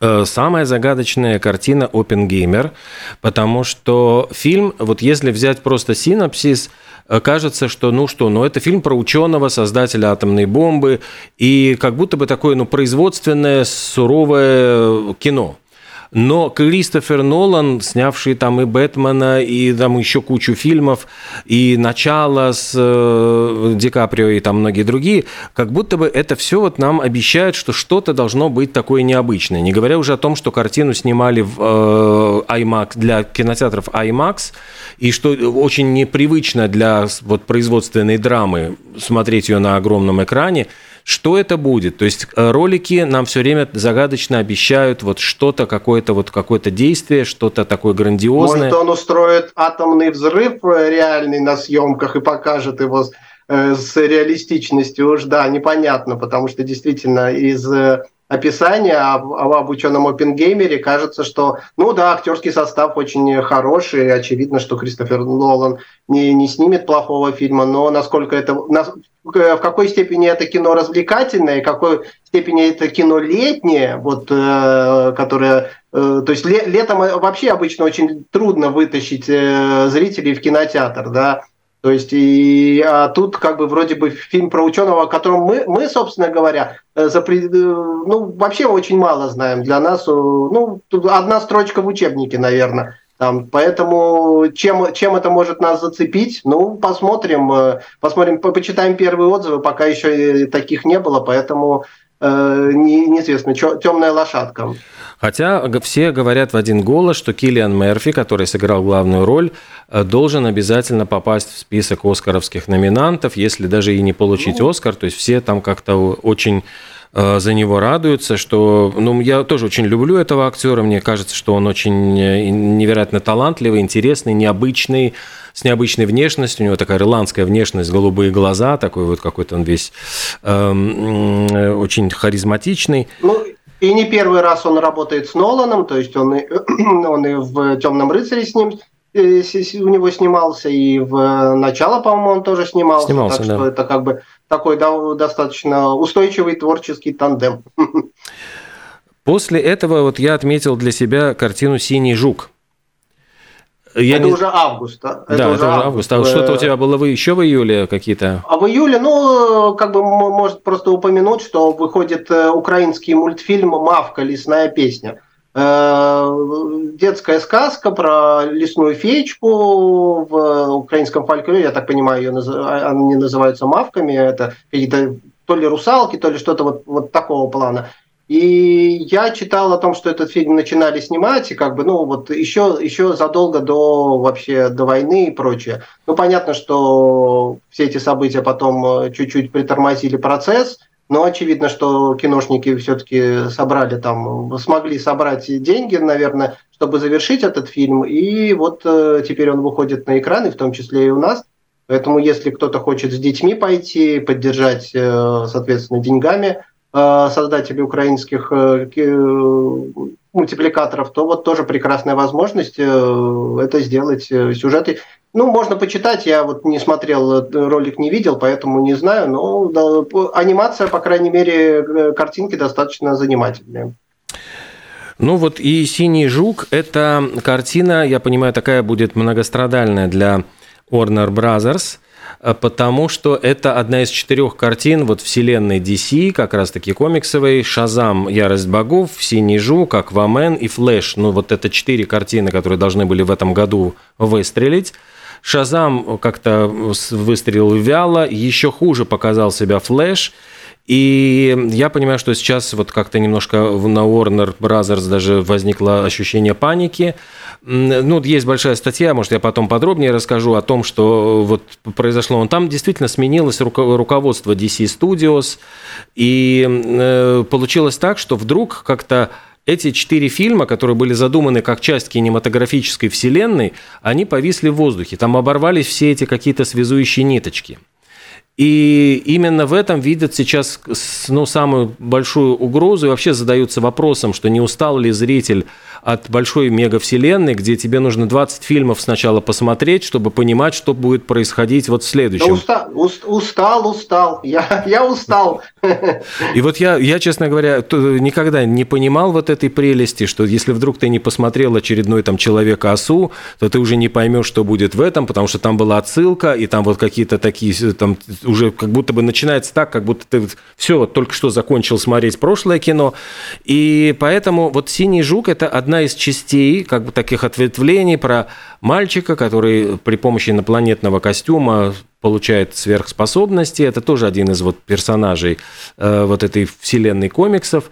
Э, 0.04 0.24
самая 0.26 0.64
загадочная 0.64 1.38
картина 1.38 1.88
«Опенгеймер», 1.92 2.72
потому 3.20 3.62
что 3.62 4.28
фильм, 4.32 4.74
вот 4.80 5.00
если 5.00 5.30
взять 5.30 5.60
просто 5.60 5.94
синопсис, 5.94 6.70
э, 7.08 7.20
кажется, 7.20 7.68
что, 7.68 7.92
ну 7.92 8.08
что, 8.08 8.28
ну 8.28 8.42
это 8.42 8.58
фильм 8.58 8.82
про 8.82 8.94
ученого, 8.96 9.48
создателя 9.48 10.10
атомной 10.10 10.46
бомбы, 10.46 10.98
и 11.38 11.76
как 11.80 11.94
будто 11.94 12.16
бы 12.16 12.26
такое, 12.26 12.56
ну, 12.56 12.66
производственное, 12.66 13.62
суровое 13.62 15.14
кино– 15.14 15.56
но 16.12 16.50
Кристофер 16.50 17.22
Нолан, 17.22 17.80
снявший 17.80 18.34
там 18.34 18.60
и 18.60 18.64
Бэтмена, 18.64 19.42
и 19.42 19.72
там 19.72 19.98
еще 19.98 20.20
кучу 20.20 20.54
фильмов, 20.54 21.06
и 21.46 21.76
«Начало» 21.78 22.52
с 22.52 22.72
э, 22.76 23.72
Ди 23.76 23.88
Каприо 23.88 24.28
и 24.28 24.40
там 24.40 24.58
многие 24.58 24.82
другие, 24.82 25.24
как 25.54 25.72
будто 25.72 25.96
бы 25.96 26.06
это 26.06 26.36
все 26.36 26.60
вот 26.60 26.78
нам 26.78 27.00
обещает, 27.00 27.54
что 27.54 27.72
что-то 27.72 28.12
должно 28.12 28.50
быть 28.50 28.72
такое 28.72 29.02
необычное. 29.02 29.62
Не 29.62 29.72
говоря 29.72 29.98
уже 29.98 30.12
о 30.12 30.18
том, 30.18 30.36
что 30.36 30.50
картину 30.50 30.92
снимали 30.92 31.40
в 31.40 31.54
э, 31.58 32.42
IMAX, 32.60 32.90
для 32.96 33.22
кинотеатров 33.22 33.88
IMAX, 33.88 34.52
и 34.98 35.12
что 35.12 35.30
очень 35.30 35.94
непривычно 35.94 36.68
для 36.68 37.06
вот, 37.22 37.44
производственной 37.44 38.18
драмы 38.18 38.76
смотреть 38.98 39.48
ее 39.48 39.58
на 39.58 39.76
огромном 39.76 40.22
экране, 40.22 40.66
что 41.04 41.38
это 41.38 41.56
будет? 41.56 41.98
То 41.98 42.04
есть 42.04 42.26
э, 42.36 42.50
ролики 42.50 43.02
нам 43.02 43.24
все 43.24 43.40
время 43.40 43.68
загадочно 43.72 44.38
обещают 44.38 45.02
вот 45.02 45.18
что-то, 45.18 45.66
какое-то 45.66 46.14
вот 46.14 46.30
какое-то 46.30 46.70
действие, 46.70 47.24
что-то 47.24 47.64
такое 47.64 47.94
грандиозное. 47.94 48.70
Может, 48.70 48.74
он 48.74 48.88
устроит 48.90 49.52
атомный 49.56 50.10
взрыв 50.10 50.64
э, 50.64 50.90
реальный 50.90 51.40
на 51.40 51.56
съемках 51.56 52.16
и 52.16 52.20
покажет 52.20 52.80
его 52.80 53.04
с 53.04 53.96
э, 53.96 54.06
реалистичностью 54.06 55.12
уж, 55.12 55.24
да, 55.24 55.46
непонятно, 55.48 56.16
потому 56.16 56.48
что 56.48 56.62
действительно 56.62 57.32
из 57.32 57.66
описание 58.32 58.96
об, 58.96 59.30
об 59.34 59.68
ученом 59.68 60.06
Опенгеймере, 60.06 60.78
кажется, 60.78 61.22
что, 61.22 61.58
ну 61.76 61.92
да, 61.92 62.14
актерский 62.14 62.50
состав 62.50 62.96
очень 62.96 63.42
хороший, 63.42 64.10
очевидно, 64.10 64.58
что 64.58 64.78
Кристофер 64.78 65.18
Нолан 65.18 65.78
не, 66.08 66.32
не 66.32 66.48
снимет 66.48 66.86
плохого 66.86 67.32
фильма, 67.32 67.66
но 67.66 67.90
насколько 67.90 68.34
это, 68.34 68.54
в 68.54 69.56
какой 69.58 69.88
степени 69.88 70.28
это 70.28 70.46
кино 70.46 70.74
развлекательное, 70.74 71.60
в 71.60 71.64
какой 71.64 72.00
степени 72.24 72.70
это 72.70 72.88
кино 72.88 73.18
летнее, 73.18 73.96
вот, 73.96 74.28
э, 74.30 75.12
которое 75.14 75.70
э, 75.92 76.22
то 76.24 76.32
есть 76.32 76.46
летом 76.46 77.00
вообще 77.00 77.50
обычно 77.50 77.84
очень 77.84 78.24
трудно 78.30 78.70
вытащить 78.70 79.28
э, 79.28 79.88
зрителей 79.90 80.32
в 80.32 80.40
кинотеатр, 80.40 81.10
да, 81.10 81.42
то 81.82 81.90
есть, 81.90 82.12
и, 82.12 82.80
а 82.80 83.08
тут 83.08 83.36
как 83.36 83.58
бы 83.58 83.66
вроде 83.66 83.96
бы 83.96 84.10
фильм 84.10 84.50
про 84.50 84.62
ученого, 84.62 85.02
о 85.02 85.06
котором 85.08 85.40
мы, 85.40 85.64
мы 85.66 85.88
собственно 85.88 86.28
говоря, 86.28 86.76
э, 86.94 87.08
за, 87.08 87.18
э, 87.18 87.48
ну, 87.50 88.32
вообще 88.36 88.66
очень 88.66 88.96
мало 88.96 89.28
знаем. 89.28 89.64
Для 89.64 89.80
нас, 89.80 90.06
э, 90.06 90.12
ну, 90.12 90.80
одна 91.10 91.40
строчка 91.40 91.82
в 91.82 91.88
учебнике, 91.88 92.38
наверное. 92.38 93.00
Там, 93.18 93.48
поэтому 93.48 94.46
чем, 94.54 94.92
чем 94.92 95.16
это 95.16 95.30
может 95.30 95.60
нас 95.60 95.80
зацепить? 95.80 96.42
Ну, 96.44 96.76
посмотрим, 96.76 97.50
посмотрим, 98.00 98.38
почитаем 98.38 98.96
первые 98.96 99.28
отзывы, 99.28 99.60
пока 99.60 99.86
еще 99.86 100.46
таких 100.46 100.84
не 100.84 101.00
было, 101.00 101.18
поэтому 101.18 101.84
э, 102.22 102.70
неизвестно, 102.72 103.54
темная 103.54 104.12
лошадка. 104.12 104.74
Хотя 105.22 105.62
все 105.80 106.10
говорят 106.10 106.52
в 106.52 106.56
один 106.56 106.80
голос, 106.82 107.16
что 107.16 107.32
Киллиан 107.32 107.72
Мерфи, 107.76 108.10
который 108.10 108.46
сыграл 108.46 108.82
главную 108.82 109.24
роль, 109.24 109.52
э, 109.88 110.02
должен 110.02 110.46
обязательно 110.46 111.06
попасть 111.06 111.52
в 111.52 111.58
список 111.58 112.04
оскаровских 112.04 112.66
номинантов, 112.66 113.36
если 113.36 113.66
даже 113.66 113.94
и 113.94 114.02
не 114.02 114.12
получить 114.12 114.58
ну. 114.58 114.68
Оскар. 114.68 114.94
То 114.94 115.06
есть 115.06 115.16
все 115.16 115.40
там 115.40 115.60
как-то 115.60 115.94
очень 116.22 116.64
э, 117.12 117.38
за 117.38 117.54
него 117.54 117.78
радуются, 117.78 118.36
что, 118.36 118.92
ну, 118.96 119.20
я 119.20 119.44
тоже 119.44 119.66
очень 119.66 119.84
люблю 119.86 120.16
этого 120.16 120.48
актера, 120.48 120.82
мне 120.82 121.00
кажется, 121.00 121.36
что 121.36 121.54
он 121.54 121.68
очень 121.68 122.18
э, 122.18 122.48
невероятно 122.48 123.20
талантливый, 123.20 123.80
интересный, 123.80 124.32
необычный, 124.32 125.14
с 125.52 125.64
необычной 125.64 126.06
внешностью, 126.06 126.64
у 126.64 126.66
него 126.66 126.76
такая 126.76 126.98
ирландская 126.98 127.44
внешность, 127.44 127.90
голубые 127.90 128.30
глаза, 128.30 128.76
такой 128.76 129.04
вот 129.04 129.20
какой-то 129.20 129.56
он 129.56 129.62
весь 129.62 129.92
э, 130.42 131.72
очень 131.72 132.10
харизматичный. 132.10 133.08
Ну, 133.20 133.44
и 133.80 133.92
не 133.94 134.04
первый 134.04 134.42
раз 134.42 134.64
он 134.64 134.78
работает 134.78 135.28
с 135.28 135.34
Ноланом, 135.34 135.86
то 135.86 135.98
есть 135.98 136.16
он 136.16 136.36
и, 136.36 136.46
он 136.78 137.26
и 137.26 137.34
в 137.34 137.76
«Темном 137.78 138.12
рыцаре» 138.12 138.46
с 138.46 138.54
ним 138.54 138.78
э, 139.12 139.42
у 139.80 139.88
него 139.88 140.10
снимался, 140.10 140.68
и 140.68 141.00
в 141.00 141.54
«Начало», 141.56 142.00
по-моему, 142.00 142.30
он 142.30 142.42
тоже 142.44 142.64
снимался. 142.64 143.06
Снимался, 143.06 143.38
так 143.38 143.46
да. 143.46 143.56
что 143.56 143.66
это 143.66 143.84
как 143.84 144.04
бы 144.04 144.22
такой 144.46 144.76
да, 144.76 145.14
достаточно 145.14 145.94
устойчивый 145.94 146.54
творческий 146.54 147.12
тандем. 147.12 147.64
После 149.24 149.60
этого 149.60 150.02
вот 150.02 150.18
я 150.18 150.34
отметил 150.34 150.76
для 150.76 150.92
себя 150.92 151.34
картину 151.34 151.78
«Синий 151.78 152.14
жук». 152.14 152.50
Я 153.94 154.16
это 154.16 154.26
не... 154.26 154.32
уже 154.32 154.46
август, 154.46 155.00
да? 155.02 155.24
Это 155.28 155.36
да, 155.38 155.48
уже 155.48 155.56
это 155.56 155.68
уже 155.68 155.84
август. 155.84 156.12
А 156.12 156.18
вот 156.18 156.28
что-то 156.28 156.52
у 156.52 156.56
тебя 156.56 156.76
было 156.76 156.96
вы 156.96 157.08
еще 157.08 157.34
в 157.34 157.42
июле 157.42 157.86
какие-то? 157.86 158.42
А 158.48 158.56
в 158.56 158.66
июле, 158.66 158.98
ну, 158.98 159.74
как 159.74 159.92
бы 159.92 160.02
может 160.02 160.62
просто 160.62 160.90
упомянуть, 160.90 161.42
что 161.42 161.72
выходит 161.72 162.30
э, 162.30 162.50
украинский 162.50 163.14
мультфильм 163.14 163.70
«Мавка. 163.70 164.22
Лесная 164.22 164.68
песня». 164.68 165.20
Э, 165.54 166.34
детская 166.94 167.38
сказка 167.40 167.90
про 167.90 168.44
лесную 168.46 168.94
феечку 168.94 170.24
в 170.24 170.76
украинском 170.76 171.26
фольклоре, 171.26 171.60
я 171.60 171.70
так 171.72 171.86
понимаю, 171.86 172.22
ее 172.22 172.32
наз... 172.32 172.48
А, 172.48 172.88
они 172.90 173.16
называются 173.16 173.66
мавками, 173.66 174.14
это 174.14 174.54
какие-то 174.70 175.16
то 175.44 175.54
ли 175.54 175.66
русалки, 175.66 176.16
то 176.16 176.30
ли 176.30 176.38
что-то 176.38 176.64
вот, 176.64 176.82
вот 176.86 177.12
такого 177.12 177.50
плана. 177.50 177.90
И 178.32 179.04
я 179.10 179.30
читал 179.30 179.74
о 179.74 179.78
том, 179.78 179.92
что 179.94 180.08
этот 180.08 180.30
фильм 180.30 180.54
начинали 180.54 181.00
снимать, 181.00 181.50
и 181.50 181.54
как 181.54 181.76
бы, 181.76 181.84
ну, 181.84 182.06
вот 182.06 182.30
еще, 182.30 182.78
еще 182.80 183.14
задолго 183.14 183.60
до 183.60 184.16
вообще 184.16 184.70
до 184.70 184.86
войны 184.86 185.26
и 185.26 185.30
прочее. 185.30 185.82
Ну, 186.06 186.14
понятно, 186.14 186.54
что 186.54 187.58
все 187.68 187.84
эти 187.84 187.98
события 187.98 188.40
потом 188.40 188.86
э, 188.86 189.12
чуть-чуть 189.12 189.52
притормозили 189.52 190.16
процесс, 190.16 190.78
но 191.10 191.24
очевидно, 191.24 191.68
что 191.68 192.14
киношники 192.14 192.74
все-таки 192.76 193.50
собрали 193.50 194.00
там, 194.00 194.56
смогли 194.56 194.98
собрать 194.98 195.44
деньги, 195.62 195.96
наверное, 195.96 196.56
чтобы 196.72 197.00
завершить 197.00 197.42
этот 197.42 197.68
фильм. 197.68 198.02
И 198.02 198.54
вот 198.54 198.80
э, 198.86 199.22
теперь 199.28 199.50
он 199.50 199.60
выходит 199.60 200.06
на 200.06 200.18
экраны, 200.18 200.50
в 200.50 200.56
том 200.56 200.72
числе 200.72 201.08
и 201.08 201.10
у 201.10 201.20
нас. 201.20 201.44
Поэтому, 201.86 202.18
если 202.18 202.48
кто-то 202.48 202.78
хочет 202.78 203.12
с 203.12 203.18
детьми 203.18 203.54
пойти, 203.54 204.20
поддержать, 204.20 204.92
э, 204.94 205.46
соответственно, 205.48 206.00
деньгами, 206.00 206.64
создатели 206.92 207.80
украинских 207.80 208.52
э, 208.52 208.86
мультипликаторов, 210.32 211.12
то 211.12 211.26
вот 211.26 211.44
тоже 211.44 211.64
прекрасная 211.64 212.14
возможность 212.14 212.74
э, 212.78 213.58
это 213.62 213.80
сделать. 213.80 214.24
Сюжеты, 214.24 214.98
ну, 215.32 215.50
можно 215.50 215.76
почитать, 215.76 216.26
я 216.26 216.42
вот 216.44 216.64
не 216.66 216.78
смотрел, 216.78 217.48
ролик 217.50 217.98
не 217.98 218.10
видел, 218.10 218.36
поэтому 218.36 218.82
не 218.82 218.94
знаю, 218.94 219.30
но 219.30 219.64
да, 219.66 219.82
анимация, 220.34 220.86
по 220.88 221.00
крайней 221.00 221.30
мере, 221.30 222.12
картинки 222.12 222.56
достаточно 222.56 223.16
занимательные. 223.16 223.94
Ну 225.18 225.36
вот 225.36 225.60
и 225.60 225.86
«Синий 225.86 226.26
жук»– 226.26 226.66
это 226.70 227.22
картина, 227.42 228.04
я 228.04 228.20
понимаю, 228.20 228.52
такая 228.52 228.82
будет 228.82 229.14
многострадальная 229.16 230.08
для 230.08 230.44
Warner 230.90 231.28
Brothers– 231.28 231.98
Э, 232.01 232.01
потому 232.42 233.08
что 233.08 233.38
это 233.40 233.78
одна 233.78 234.02
из 234.02 234.10
четырех 234.10 234.56
картин 234.56 235.06
вот 235.06 235.20
вселенной 235.20 235.78
DC, 235.78 236.32
как 236.32 236.54
раз-таки 236.54 236.92
комиксовой, 236.92 237.62
«Шазам. 237.62 238.28
Ярость 238.28 238.66
богов», 238.66 239.10
«Синий 239.20 239.58
жук», 239.58 239.94
«Аквамен» 239.94 240.54
и 240.54 240.66
«Флэш». 240.66 241.16
Ну, 241.16 241.30
вот 241.30 241.52
это 241.52 241.70
четыре 241.70 242.04
картины, 242.04 242.50
которые 242.50 242.78
должны 242.78 243.06
были 243.06 243.22
в 243.22 243.30
этом 243.30 243.54
году 243.54 243.94
выстрелить. 244.18 244.92
«Шазам» 245.40 246.18
как-то 246.18 246.66
выстрелил 246.66 247.74
вяло, 247.74 248.28
еще 248.28 248.72
хуже 248.72 249.04
показал 249.04 249.52
себя 249.52 249.78
«Флэш», 249.78 250.32
и 250.86 251.56
я 251.70 251.90
понимаю, 251.90 252.18
что 252.18 252.34
сейчас 252.34 252.72
вот 252.74 252.90
как-то 252.90 253.20
немножко 253.20 253.58
на 253.58 254.00
Warner 254.00 254.54
Brothers 254.58 255.08
даже 255.08 255.40
возникло 255.40 256.04
ощущение 256.04 256.54
паники. 256.54 257.14
Ну, 257.62 258.20
есть 258.22 258.44
большая 258.46 258.74
статья, 258.74 259.14
может, 259.14 259.30
я 259.30 259.38
потом 259.38 259.68
подробнее 259.68 260.10
расскажу 260.10 260.54
о 260.54 260.62
том, 260.62 260.82
что 260.82 261.44
вот 261.44 261.62
произошло. 261.94 262.44
Там 262.48 262.68
действительно 262.68 263.08
сменилось 263.08 263.60
руководство 263.60 264.56
DC 264.56 264.86
Studios, 264.86 265.58
и 266.16 266.66
э, 266.68 267.44
получилось 267.48 267.98
так, 267.98 268.18
что 268.18 268.34
вдруг 268.34 268.82
как-то 268.84 269.30
эти 269.64 269.92
четыре 269.92 270.26
фильма, 270.26 270.66
которые 270.66 270.96
были 270.96 271.12
задуманы 271.12 271.62
как 271.62 271.80
часть 271.80 272.08
кинематографической 272.08 273.08
вселенной, 273.08 273.74
они 274.02 274.24
повисли 274.24 274.68
в 274.68 274.74
воздухе. 274.74 275.16
Там 275.16 275.36
оборвались 275.36 275.86
все 275.86 276.10
эти 276.10 276.24
какие-то 276.24 276.64
связующие 276.64 277.22
ниточки. 277.22 277.78
И 278.58 279.22
именно 279.24 279.64
в 279.64 279.72
этом 279.72 280.00
видят 280.00 280.34
сейчас 280.34 280.78
ну, 281.28 281.46
самую 281.46 281.94
большую 281.98 282.54
угрозу 282.54 283.06
и 283.06 283.08
вообще 283.08 283.32
задаются 283.32 283.80
вопросом, 283.80 284.34
что 284.34 284.50
не 284.50 284.60
устал 284.60 284.98
ли 284.98 285.10
зритель 285.10 285.64
от 286.02 286.28
большой 286.28 286.68
мегавселенной, 286.68 287.54
где 287.54 287.76
тебе 287.76 288.00
нужно 288.00 288.28
20 288.28 288.62
фильмов 288.64 289.00
сначала 289.00 289.40
посмотреть, 289.40 290.02
чтобы 290.02 290.30
понимать, 290.30 290.74
что 290.74 290.94
будет 290.94 291.26
происходить 291.26 291.88
вот 291.88 292.02
в 292.02 292.06
следующем. 292.06 292.60
Да 292.66 292.88
устал, 292.92 293.36
устал, 293.36 293.88
устал. 293.88 294.40
Я, 294.42 294.82
я 294.86 295.06
устал. 295.06 295.62
И 296.54 296.60
вот 296.60 296.76
я, 296.78 296.96
я, 296.96 297.18
честно 297.20 297.48
говоря, 297.48 297.78
никогда 297.78 298.64
не 298.64 298.84
понимал 298.84 299.32
вот 299.32 299.48
этой 299.48 299.70
прелести, 299.70 300.26
что 300.26 300.44
если 300.44 300.72
вдруг 300.72 300.98
ты 300.98 301.08
не 301.08 301.20
посмотрел 301.20 301.76
очередной 301.76 302.22
там 302.22 302.36
Человека-осу, 302.36 303.30
то 303.60 303.68
ты 303.68 303.78
уже 303.78 303.96
не 303.96 304.08
поймешь, 304.08 304.46
что 304.46 304.64
будет 304.64 304.94
в 304.94 305.00
этом, 305.00 305.26
потому 305.26 305.46
что 305.46 305.58
там 305.58 305.76
была 305.76 305.98
отсылка, 305.98 306.52
и 306.52 306.66
там 306.66 306.82
вот 306.82 306.98
какие-то 306.98 307.38
такие, 307.38 307.72
там 307.92 308.18
уже 308.44 308.70
как 308.70 308.90
будто 308.90 309.12
бы 309.12 309.22
начинается 309.22 309.72
так, 309.74 309.90
как 309.90 310.04
будто 310.04 310.26
ты 310.28 310.48
все, 310.76 311.06
только 311.06 311.32
что 311.32 311.50
закончил 311.50 311.98
смотреть 311.98 312.38
прошлое 312.38 312.78
кино. 312.78 313.14
И 313.64 314.14
поэтому 314.18 314.68
вот 314.70 314.88
«Синий 314.90 315.22
жук»– 315.22 315.48
это 315.50 315.68
одна 315.68 316.02
из 316.02 316.14
частей, 316.14 316.84
как 316.84 317.04
бы 317.04 317.12
таких 317.12 317.44
ответвлений 317.44 318.18
про 318.18 318.48
мальчика, 318.80 319.36
который 319.36 319.98
при 319.98 320.16
помощи 320.16 320.50
инопланетного 320.50 321.20
костюма 321.20 321.94
получает 322.20 322.76
сверхспособности. 322.76 323.82
Это 323.82 324.00
тоже 324.00 324.26
один 324.26 324.50
из 324.50 324.62
вот 324.62 324.78
персонажей 324.78 325.58
э, 325.98 326.24
вот 326.24 326.42
этой 326.42 326.68
вселенной 326.80 327.28
комиксов. 327.28 327.90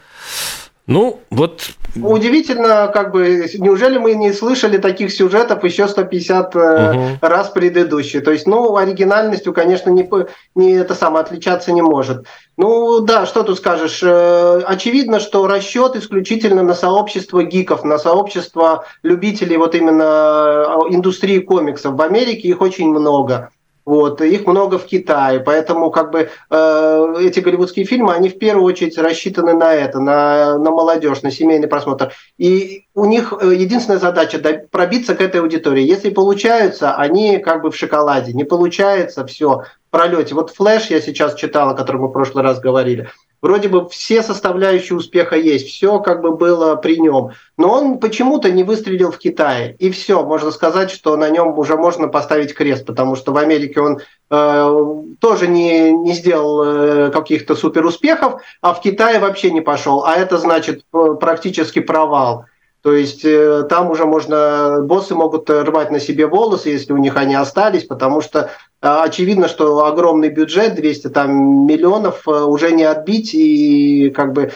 Ну, 0.90 1.20
вот... 1.30 1.70
Удивительно, 1.94 2.90
как 2.92 3.12
бы, 3.12 3.48
неужели 3.58 3.96
мы 3.96 4.14
не 4.14 4.32
слышали 4.32 4.76
таких 4.76 5.12
сюжетов 5.12 5.62
еще 5.62 5.86
150 5.86 6.56
угу. 6.56 6.64
Э, 6.64 7.16
раз 7.20 7.50
предыдущие? 7.50 8.22
То 8.22 8.32
есть, 8.32 8.48
ну, 8.48 8.76
оригинальностью, 8.76 9.52
конечно, 9.52 9.90
не, 9.90 10.08
не 10.56 10.72
это 10.72 10.96
самое 10.96 11.22
отличаться 11.24 11.70
не 11.70 11.80
может. 11.80 12.26
Ну, 12.56 13.00
да, 13.00 13.24
что 13.24 13.44
тут 13.44 13.58
скажешь? 13.58 14.00
Э, 14.02 14.62
очевидно, 14.66 15.20
что 15.20 15.46
расчет 15.46 15.94
исключительно 15.94 16.64
на 16.64 16.74
сообщество 16.74 17.44
гиков, 17.44 17.84
на 17.84 17.96
сообщество 17.96 18.84
любителей 19.04 19.58
вот 19.58 19.76
именно 19.76 20.02
э, 20.90 20.94
индустрии 20.94 21.38
комиксов. 21.38 21.94
В 21.94 22.02
Америке 22.02 22.48
их 22.48 22.60
очень 22.60 22.90
много. 22.90 23.50
Вот, 23.90 24.20
их 24.20 24.46
много 24.46 24.78
в 24.78 24.86
Китае, 24.86 25.40
поэтому 25.40 25.90
как 25.90 26.12
бы 26.12 26.30
э, 26.48 27.14
эти 27.22 27.40
голливудские 27.40 27.84
фильмы, 27.84 28.14
они 28.14 28.28
в 28.28 28.38
первую 28.38 28.64
очередь 28.64 28.96
рассчитаны 28.96 29.52
на 29.52 29.74
это, 29.74 29.98
на, 29.98 30.58
на 30.58 30.70
молодежь, 30.70 31.22
на 31.22 31.32
семейный 31.32 31.66
просмотр. 31.66 32.12
И 32.38 32.84
у 32.94 33.04
них 33.04 33.32
э, 33.32 33.52
единственная 33.52 33.98
задача– 33.98 34.38
пробиться 34.70 35.16
к 35.16 35.20
этой 35.20 35.40
аудитории. 35.40 35.82
Если 35.82 36.10
получаются, 36.10 36.94
они 36.94 37.38
как 37.38 37.62
бы 37.62 37.72
в 37.72 37.76
шоколаде. 37.76 38.32
Не 38.32 38.44
получается, 38.44 39.26
все, 39.26 39.64
в 39.88 39.90
пролете. 39.90 40.36
Вот 40.36 40.50
«Флэш» 40.50 40.86
я 40.90 41.00
сейчас 41.00 41.34
читал, 41.34 41.70
о 41.70 41.74
котором 41.74 42.02
мы 42.02 42.08
в 42.10 42.12
прошлый 42.12 42.44
раз 42.44 42.60
говорили– 42.60 43.08
вроде 43.42 43.68
бы 43.68 43.88
все 43.88 44.22
составляющие 44.22 44.96
успеха 44.96 45.36
есть, 45.36 45.68
все 45.68 45.98
как 46.00 46.20
бы 46.22 46.36
было 46.36 46.76
при 46.76 46.98
нем. 46.98 47.30
Но 47.56 47.72
он 47.72 47.98
почему-то 47.98 48.50
не 48.50 48.64
выстрелил 48.64 49.10
в 49.10 49.18
Китае. 49.18 49.76
И 49.78 49.90
все, 49.90 50.24
можно 50.24 50.50
сказать, 50.50 50.90
что 50.90 51.16
на 51.16 51.30
нем 51.30 51.58
уже 51.58 51.76
можно 51.76 52.08
поставить 52.08 52.54
крест, 52.54 52.86
потому 52.86 53.16
что 53.16 53.32
в 53.32 53.36
Америке 53.36 53.80
он 53.80 53.98
э, 54.30 55.04
тоже 55.20 55.48
не, 55.48 55.92
не 55.92 56.12
сделал 56.14 56.64
э, 56.64 57.10
каких-то 57.10 57.54
супер 57.54 57.84
успехов, 57.84 58.42
а 58.60 58.74
в 58.74 58.80
Китае 58.80 59.18
вообще 59.18 59.50
не 59.50 59.60
пошел. 59.60 60.04
А 60.04 60.14
это 60.14 60.38
значит 60.38 60.84
э, 60.92 61.14
практически 61.20 61.80
провал. 61.80 62.46
То 62.82 62.94
есть 62.94 63.24
э, 63.24 63.64
там 63.68 63.90
уже 63.90 64.06
можно, 64.06 64.80
боссы 64.82 65.14
могут 65.14 65.50
рвать 65.50 65.90
на 65.90 66.00
себе 66.00 66.26
волосы, 66.26 66.70
если 66.70 66.94
у 66.94 66.96
них 66.96 67.16
они 67.16 67.34
остались, 67.34 67.84
потому 67.84 68.22
что 68.22 68.40
э, 68.40 68.46
очевидно, 68.80 69.48
что 69.48 69.84
огромный 69.84 70.30
бюджет, 70.30 70.76
200 70.76 71.08
там 71.08 71.66
миллионов, 71.66 72.26
э, 72.26 72.30
уже 72.30 72.72
не 72.72 72.84
отбить, 72.84 73.34
и 73.34 74.08
как 74.10 74.32
бы 74.32 74.52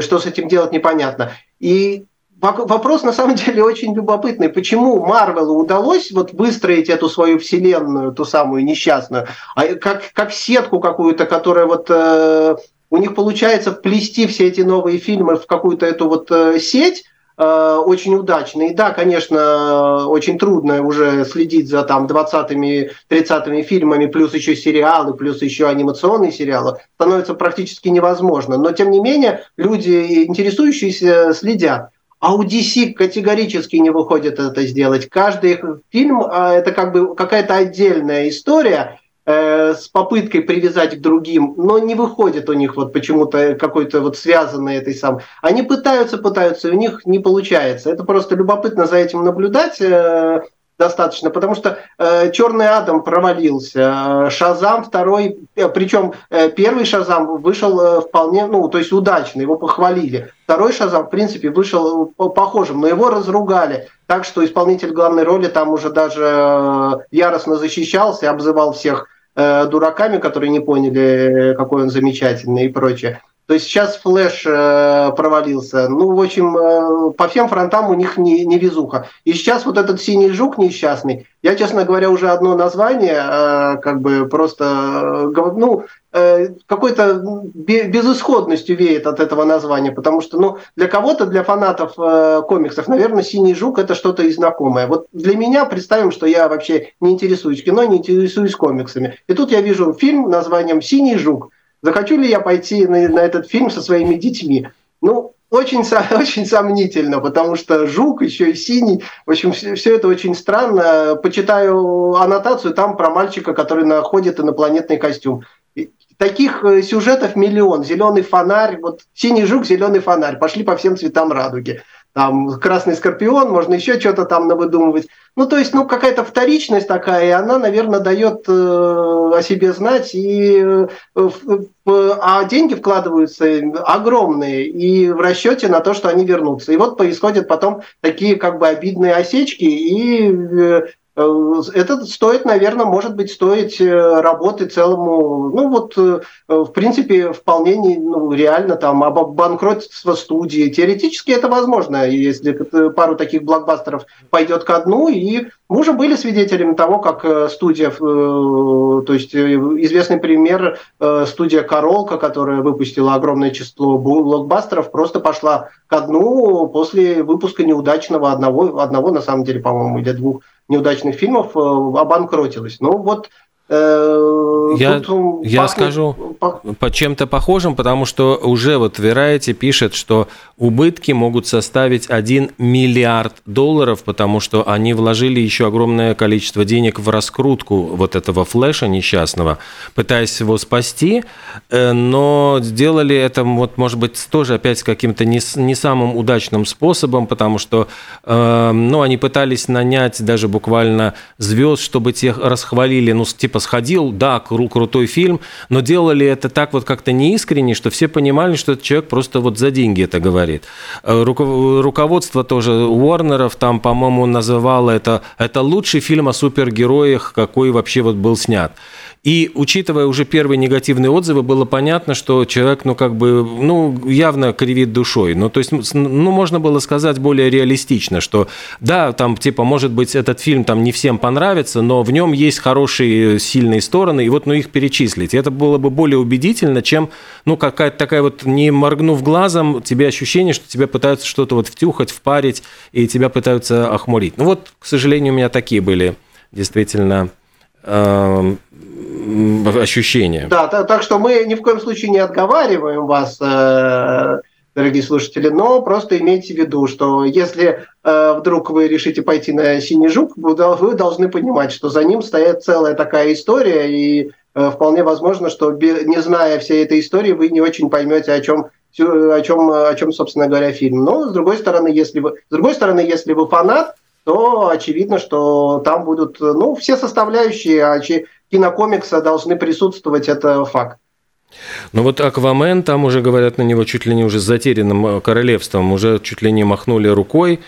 что 0.00 0.18
с 0.18 0.26
этим 0.26 0.48
делать 0.48 0.72
непонятно. 0.72 1.30
И 1.60 2.04
вопрос 2.40 3.04
на 3.04 3.12
самом 3.12 3.36
деле 3.36 3.62
очень 3.62 3.94
любопытный. 3.94 4.48
Почему 4.48 5.06
Марвелу 5.06 5.56
удалось 5.56 6.10
вот 6.10 6.32
выстроить 6.32 6.88
эту 6.88 7.08
свою 7.08 7.38
вселенную, 7.38 8.12
ту 8.12 8.24
самую 8.24 8.64
несчастную, 8.64 9.28
а 9.54 9.66
как, 9.76 10.02
как 10.14 10.32
сетку 10.32 10.80
какую-то, 10.80 11.26
которая 11.26 11.66
вот 11.66 11.88
у 12.90 12.96
них 12.96 13.14
получается 13.14 13.70
вплести 13.70 14.26
все 14.26 14.48
эти 14.48 14.62
новые 14.62 14.98
фильмы 14.98 15.36
в 15.36 15.46
какую-то 15.46 15.86
эту 15.86 16.08
вот 16.08 16.32
сеть, 16.60 17.04
Э, 17.04 17.17
очень 17.38 18.14
удачный. 18.14 18.70
И 18.70 18.74
да, 18.74 18.90
конечно, 18.90 20.08
очень 20.08 20.38
трудно 20.38 20.82
уже 20.82 21.24
следить 21.24 21.68
за 21.68 21.84
там 21.84 22.06
20-ми, 22.06 22.90
30-ми 23.08 23.62
фильмами, 23.62 24.06
плюс 24.06 24.34
еще 24.34 24.56
сериалы, 24.56 25.14
плюс 25.14 25.40
еще 25.40 25.68
анимационные 25.68 26.32
сериалы, 26.32 26.78
становится 26.94 27.34
практически 27.34 27.88
невозможно. 27.88 28.58
Но, 28.58 28.72
тем 28.72 28.90
не 28.90 29.00
менее, 29.00 29.44
люди, 29.56 30.24
интересующиеся, 30.24 31.32
следят. 31.32 31.90
А 32.20 32.34
у 32.34 32.42
DC 32.42 32.94
категорически 32.94 33.76
не 33.76 33.90
выходит 33.90 34.40
это 34.40 34.66
сделать. 34.66 35.08
Каждый 35.08 35.60
фильм 35.90 36.22
а,– 36.22 36.52
это 36.54 36.72
как 36.72 36.92
бы 36.92 37.14
какая-то 37.14 37.54
отдельная 37.54 38.28
история, 38.28 38.98
Э, 39.30 39.74
с 39.74 39.88
попыткой 39.88 40.40
привязать 40.40 40.96
к 40.96 41.02
другим, 41.02 41.52
но 41.58 41.78
не 41.78 41.94
выходит 41.94 42.48
у 42.48 42.54
них 42.54 42.76
вот 42.76 42.94
почему-то 42.94 43.56
какой-то 43.56 44.00
вот 44.00 44.16
связанный 44.16 44.76
этой 44.76 44.94
сам. 44.94 45.20
Они 45.42 45.62
пытаются, 45.62 46.16
пытаются, 46.16 46.68
и 46.68 46.70
у 46.70 46.74
них 46.74 47.02
не 47.04 47.18
получается. 47.18 47.90
Это 47.90 48.04
просто 48.04 48.36
любопытно 48.36 48.86
за 48.86 48.96
этим 48.96 49.22
наблюдать 49.24 49.82
э, 49.82 50.40
достаточно, 50.78 51.28
потому 51.28 51.54
что 51.54 51.78
э, 51.98 52.30
Черный 52.32 52.68
Адам 52.68 53.02
провалился, 53.02 54.30
Шазам 54.30 54.84
второй, 54.84 55.36
э, 55.56 55.68
причем 55.68 56.14
э, 56.30 56.48
первый 56.48 56.86
Шазам 56.86 57.42
вышел 57.42 57.78
э, 57.78 58.00
вполне, 58.00 58.46
ну, 58.46 58.66
то 58.68 58.78
есть 58.78 58.92
удачно, 58.92 59.42
его 59.42 59.56
похвалили. 59.56 60.32
Второй 60.44 60.72
Шазам, 60.72 61.04
в 61.04 61.10
принципе, 61.10 61.50
вышел 61.50 62.06
похожим, 62.16 62.80
но 62.80 62.86
его 62.86 63.10
разругали. 63.10 63.88
Так 64.06 64.24
что 64.24 64.42
исполнитель 64.42 64.92
главной 64.92 65.24
роли 65.24 65.48
там 65.48 65.68
уже 65.68 65.90
даже 65.90 66.24
э, 66.24 66.92
яростно 67.10 67.56
защищался, 67.56 68.30
обзывал 68.30 68.72
всех 68.72 69.06
Э, 69.06 69.17
дураками, 69.38 70.18
которые 70.18 70.50
не 70.50 70.60
поняли, 70.60 71.54
какой 71.56 71.82
он 71.82 71.90
замечательный 71.90 72.66
и 72.66 72.68
прочее. 72.68 73.22
То 73.48 73.54
есть 73.54 73.66
сейчас 73.66 73.96
Флэш 73.96 74.42
э, 74.44 75.12
провалился. 75.16 75.88
Ну, 75.88 76.14
в 76.14 76.20
общем, 76.20 76.54
э, 76.54 77.12
по 77.12 77.28
всем 77.28 77.48
фронтам 77.48 77.88
у 77.88 77.94
них 77.94 78.18
не, 78.18 78.44
не 78.44 78.58
везуха. 78.58 79.08
И 79.24 79.32
сейчас 79.32 79.64
вот 79.64 79.78
этот 79.78 80.02
синий 80.02 80.28
жук 80.28 80.58
несчастный, 80.58 81.26
я, 81.42 81.56
честно 81.56 81.86
говоря, 81.86 82.10
уже 82.10 82.28
одно 82.28 82.54
название, 82.54 83.16
э, 83.18 83.76
как 83.78 84.02
бы 84.02 84.28
просто, 84.28 85.32
ну, 85.34 85.84
какой-то 86.66 87.22
безысходностью 87.54 88.76
веет 88.76 89.06
от 89.06 89.20
этого 89.20 89.44
названия, 89.44 89.92
потому 89.92 90.22
что, 90.22 90.40
ну, 90.40 90.56
для 90.74 90.88
кого-то, 90.88 91.26
для 91.26 91.44
фанатов 91.44 91.94
комиксов, 92.46 92.88
наверное, 92.88 93.22
«Синий 93.22 93.54
жук»— 93.54 93.78
это 93.78 93.94
что-то 93.94 94.22
и 94.22 94.32
знакомое. 94.32 94.86
Вот 94.86 95.06
для 95.12 95.36
меня, 95.36 95.66
представим, 95.66 96.10
что 96.10 96.26
я 96.26 96.48
вообще 96.48 96.92
не 97.00 97.12
интересуюсь 97.12 97.62
кино, 97.62 97.84
не 97.84 97.98
интересуюсь 97.98 98.56
комиксами. 98.56 99.18
И 99.28 99.34
тут 99.34 99.52
я 99.52 99.60
вижу 99.60 99.92
фильм 99.92 100.30
названием 100.30 100.80
«Синий 100.80 101.18
жук». 101.18 101.50
Захочу 101.82 102.16
ли 102.16 102.28
я 102.28 102.40
пойти 102.40 102.86
на, 102.86 103.08
на 103.08 103.20
этот 103.20 103.48
фильм 103.48 103.70
со 103.70 103.82
своими 103.82 104.14
детьми? 104.14 104.68
Ну, 105.00 105.34
очень, 105.50 105.84
очень 106.18 106.46
сомнительно, 106.46 107.20
потому 107.20 107.56
что 107.56 107.86
жук 107.86 108.22
еще 108.22 108.50
и 108.50 108.54
синий. 108.54 109.04
В 109.26 109.30
общем, 109.30 109.52
все, 109.52 109.74
все 109.74 109.96
это 109.96 110.08
очень 110.08 110.34
странно. 110.34 111.16
Почитаю 111.16 112.14
аннотацию 112.16 112.74
там 112.74 112.96
про 112.96 113.10
мальчика, 113.10 113.54
который 113.54 113.84
находит 113.84 114.40
инопланетный 114.40 114.98
костюм. 114.98 115.44
Таких 116.16 116.64
э, 116.64 116.82
сюжетов 116.82 117.36
миллион. 117.36 117.84
Зеленый 117.84 118.22
фонарь, 118.22 118.80
вот 118.80 119.02
синий 119.14 119.44
жук, 119.44 119.64
зеленый 119.64 120.00
фонарь. 120.00 120.38
Пошли 120.38 120.64
по 120.64 120.76
всем 120.76 120.96
цветам 120.96 121.30
радуги 121.30 121.82
там 122.18 122.58
красный 122.58 122.96
скорпион, 122.96 123.48
можно 123.48 123.74
еще 123.74 124.00
что-то 124.00 124.24
там 124.24 124.48
навыдумывать. 124.48 125.06
Ну, 125.36 125.46
то 125.46 125.56
есть, 125.56 125.72
ну, 125.72 125.86
какая-то 125.86 126.24
вторичность 126.24 126.88
такая, 126.88 127.28
и 127.28 127.30
она, 127.30 127.60
наверное, 127.60 128.00
дает 128.00 128.42
э, 128.48 128.52
о 128.52 129.40
себе 129.40 129.72
знать, 129.72 130.16
и, 130.16 130.88
э, 131.14 131.28
а 131.86 132.44
деньги 132.44 132.74
вкладываются 132.74 133.44
огромные, 133.86 134.66
и 134.66 135.12
в 135.12 135.20
расчете 135.20 135.68
на 135.68 135.78
то, 135.78 135.94
что 135.94 136.08
они 136.08 136.26
вернутся. 136.26 136.72
И 136.72 136.76
вот 136.76 136.96
происходят 136.96 137.46
потом 137.46 137.82
такие 138.00 138.34
как 138.34 138.58
бы 138.58 138.66
обидные 138.66 139.14
осечки, 139.14 139.62
и 139.62 140.08
Э, 140.58 140.86
это 141.18 142.04
стоит, 142.06 142.44
наверное, 142.44 142.86
может 142.86 143.16
быть, 143.16 143.32
стоить 143.32 143.80
э, 143.80 144.20
работы 144.20 144.66
целому, 144.66 145.50
ну 145.50 145.68
вот, 145.68 145.94
э, 145.96 146.20
в 146.46 146.66
принципе, 146.66 147.32
вполне 147.32 147.76
не, 147.76 147.96
ну, 147.96 148.30
реально 148.32 148.76
там 148.76 149.00
банкротство 149.34 150.14
студии. 150.14 150.68
Теоретически 150.68 151.32
это 151.32 151.48
возможно, 151.48 152.06
если 152.08 152.52
пару 152.90 153.16
таких 153.16 153.42
блокбастеров 153.42 154.04
пойдет 154.30 154.62
ко 154.62 154.78
дну, 154.80 155.08
и 155.08 155.48
мы 155.68 155.80
уже 155.80 155.92
были 155.92 156.14
свидетелями 156.14 156.74
того, 156.74 156.98
как 156.98 157.50
студия, 157.50 157.90
то 157.90 159.04
есть 159.08 159.34
известный 159.34 160.18
пример, 160.18 160.78
студия 161.26 161.62
Королка, 161.62 162.16
которая 162.16 162.62
выпустила 162.62 163.14
огромное 163.14 163.50
число 163.50 163.98
блокбастеров, 163.98 164.90
просто 164.90 165.20
пошла 165.20 165.68
ко 165.88 166.00
дну 166.00 166.68
после 166.68 167.22
выпуска 167.22 167.64
неудачного 167.64 168.30
одного, 168.30 168.78
одного 168.78 169.10
на 169.10 169.20
самом 169.20 169.44
деле, 169.44 169.60
по-моему, 169.60 169.98
или 169.98 170.12
двух 170.12 170.42
неудачных 170.68 171.16
фильмов 171.16 171.56
э, 171.56 171.60
обанкротилась. 171.60 172.80
Ну 172.80 172.98
вот 172.98 173.28
Э, 173.70 174.74
я, 174.78 174.94
я 174.94 175.62
пахнет... 175.62 175.70
скажу 175.70 176.27
по 176.38 176.90
чем-то 176.90 177.26
похожим, 177.26 177.74
потому 177.74 178.04
что 178.04 178.36
уже 178.36 178.78
вот 178.78 178.98
Variety 178.98 179.52
пишет, 179.52 179.94
что 179.94 180.28
убытки 180.56 181.12
могут 181.12 181.46
составить 181.46 182.08
1 182.08 182.50
миллиард 182.58 183.34
долларов, 183.46 184.02
потому 184.04 184.40
что 184.40 184.68
они 184.68 184.94
вложили 184.94 185.40
еще 185.40 185.66
огромное 185.66 186.14
количество 186.14 186.64
денег 186.64 186.98
в 186.98 187.08
раскрутку 187.08 187.82
вот 187.82 188.16
этого 188.16 188.44
флеша 188.44 188.88
несчастного, 188.88 189.58
пытаясь 189.94 190.38
его 190.40 190.58
спасти, 190.58 191.24
э, 191.70 191.92
но 191.92 192.58
сделали 192.62 193.16
это, 193.16 193.44
вот, 193.44 193.78
может 193.78 193.98
быть, 193.98 194.26
тоже 194.30 194.54
опять 194.54 194.82
каким-то 194.82 195.24
не, 195.24 195.40
не 195.56 195.74
самым 195.74 196.16
удачным 196.16 196.66
способом, 196.66 197.26
потому 197.26 197.58
что 197.58 197.88
э, 198.24 198.70
ну, 198.72 199.02
они 199.02 199.16
пытались 199.16 199.68
нанять 199.68 200.24
даже 200.24 200.48
буквально 200.48 201.14
звезд, 201.38 201.82
чтобы 201.82 202.12
тех 202.12 202.38
расхвалили, 202.38 203.12
ну, 203.12 203.24
типа 203.24 203.58
сходил, 203.60 204.10
да, 204.12 204.40
кру 204.40 204.68
крутой 204.68 205.06
фильм, 205.06 205.40
но 205.68 205.80
делали 205.80 206.27
это 206.28 206.48
так 206.48 206.72
вот 206.72 206.84
как-то 206.84 207.12
неискренне, 207.12 207.74
что 207.74 207.90
все 207.90 208.08
понимали, 208.08 208.56
что 208.56 208.72
этот 208.72 208.84
человек 208.84 209.08
просто 209.08 209.40
вот 209.40 209.58
за 209.58 209.70
деньги 209.70 210.02
это 210.02 210.20
говорит. 210.20 210.64
Э, 211.02 211.22
руководство 211.22 212.44
тоже 212.44 212.72
Уорнеров 212.72 213.56
там, 213.56 213.80
по-моему, 213.80 214.26
называло 214.26 214.90
это, 214.90 215.22
это 215.38 215.60
лучший 215.62 216.00
фильм 216.00 216.28
о 216.28 216.32
супергероях, 216.32 217.32
какой 217.34 217.70
вообще 217.70 218.02
вот 218.02 218.16
был 218.16 218.36
снят. 218.36 218.72
И 219.24 219.50
учитывая 219.54 220.06
уже 220.06 220.24
первые 220.24 220.56
негативные 220.56 221.10
отзывы, 221.10 221.42
было 221.42 221.64
понятно, 221.64 222.14
что 222.14 222.44
человек, 222.44 222.84
ну, 222.84 222.94
как 222.94 223.16
бы, 223.16 223.44
ну, 223.44 224.08
явно 224.08 224.52
кривит 224.52 224.92
душой. 224.92 225.34
Ну, 225.34 225.50
то 225.50 225.58
есть, 225.58 225.72
ну, 225.92 226.30
можно 226.30 226.60
было 226.60 226.78
сказать 226.78 227.18
более 227.18 227.50
реалистично, 227.50 228.20
что, 228.20 228.48
да, 228.80 229.12
там, 229.12 229.36
типа, 229.36 229.64
может 229.64 229.90
быть, 229.90 230.14
этот 230.14 230.40
фильм 230.40 230.64
там 230.64 230.84
не 230.84 230.92
всем 230.92 231.18
понравится, 231.18 231.82
но 231.82 232.02
в 232.02 232.12
нем 232.12 232.32
есть 232.32 232.60
хорошие, 232.60 233.40
сильные 233.40 233.80
стороны, 233.80 234.24
и 234.24 234.28
вот, 234.28 234.46
ну, 234.46 234.54
их 234.54 234.70
перечислить. 234.70 235.34
Это 235.34 235.50
было 235.50 235.78
бы 235.78 235.90
более 235.90 236.17
убедительно, 236.18 236.82
чем, 236.82 237.10
ну, 237.44 237.56
какая-то 237.56 237.96
такая 237.96 238.22
вот, 238.22 238.44
не 238.44 238.70
моргнув 238.70 239.22
глазом, 239.22 239.82
тебе 239.82 240.06
ощущение, 240.08 240.54
что 240.54 240.68
тебя 240.68 240.86
пытаются 240.86 241.26
что-то 241.26 241.54
вот 241.54 241.68
втюхать, 241.68 242.10
впарить, 242.10 242.62
и 242.92 243.06
тебя 243.06 243.28
пытаются 243.28 243.92
охмурить. 243.92 244.36
Ну, 244.36 244.44
вот, 244.44 244.72
к 244.78 244.86
сожалению, 244.86 245.32
у 245.32 245.36
меня 245.36 245.48
такие 245.48 245.80
были 245.80 246.14
действительно 246.52 247.30
эм, 247.84 248.58
ощущение. 249.76 250.46
Да, 250.48 250.68
так, 250.68 250.86
так 250.86 251.02
что 251.02 251.18
мы 251.18 251.44
ни 251.46 251.54
в 251.54 251.62
коем 251.62 251.80
случае 251.80 252.10
не 252.10 252.18
отговариваем 252.18 253.06
вас, 253.06 253.38
э, 253.40 254.40
дорогие 254.78 255.02
слушатели, 255.02 255.48
но 255.48 255.82
просто 255.82 256.18
имейте 256.18 256.54
в 256.54 256.56
виду, 256.56 256.86
что 256.86 257.24
если 257.24 257.84
э, 258.04 258.34
вдруг 258.38 258.70
вы 258.70 258.86
решите 258.86 259.22
пойти 259.22 259.52
на 259.52 259.80
«Синий 259.80 260.08
жук», 260.08 260.34
вы, 260.36 260.54
должны 260.54 261.28
понимать, 261.28 261.72
что 261.72 261.88
за 261.88 262.04
ним 262.04 262.22
стоит 262.22 262.62
целая 262.62 262.94
такая 262.94 263.32
история, 263.32 263.90
и 263.90 264.30
вполне 264.54 265.02
возможно, 265.02 265.50
что 265.50 265.72
не 265.72 266.20
зная 266.20 266.58
всей 266.58 266.84
этой 266.84 267.00
истории, 267.00 267.32
вы 267.32 267.48
не 267.48 267.60
очень 267.60 267.90
поймете, 267.90 268.32
о 268.32 268.40
чем 268.40 268.66
о 268.98 269.40
чем, 269.42 269.70
о 269.70 269.94
чем, 269.94 270.12
собственно 270.12 270.48
говоря, 270.48 270.72
фильм. 270.72 271.04
Но, 271.04 271.28
с 271.28 271.32
другой 271.32 271.58
стороны, 271.58 271.88
если 271.88 272.20
вы, 272.20 272.36
с 272.48 272.50
другой 272.50 272.74
стороны, 272.74 273.00
если 273.00 273.32
вы 273.32 273.46
фанат, 273.46 273.94
то 274.24 274.68
очевидно, 274.68 275.18
что 275.18 275.80
там 275.84 276.04
будут 276.04 276.40
ну, 276.40 276.74
все 276.74 276.96
составляющие 276.96 278.26
кинокомикса 278.50 279.20
должны 279.20 279.56
присутствовать, 279.56 280.28
это 280.28 280.64
факт. 280.64 280.98
Ну 281.92 282.02
вот 282.02 282.20
Аквамен, 282.20 282.82
там 282.82 283.04
уже 283.04 283.22
говорят 283.22 283.58
на 283.58 283.62
него 283.62 283.84
чуть 283.84 284.04
ли 284.04 284.14
не 284.14 284.24
уже 284.24 284.38
затерянным 284.38 285.06
э, 285.06 285.20
королевством, 285.20 285.92
уже 285.92 286.18
чуть 286.18 286.42
ли 286.42 286.52
не 286.52 286.64
махнули 286.64 287.08
рукой. 287.08 287.60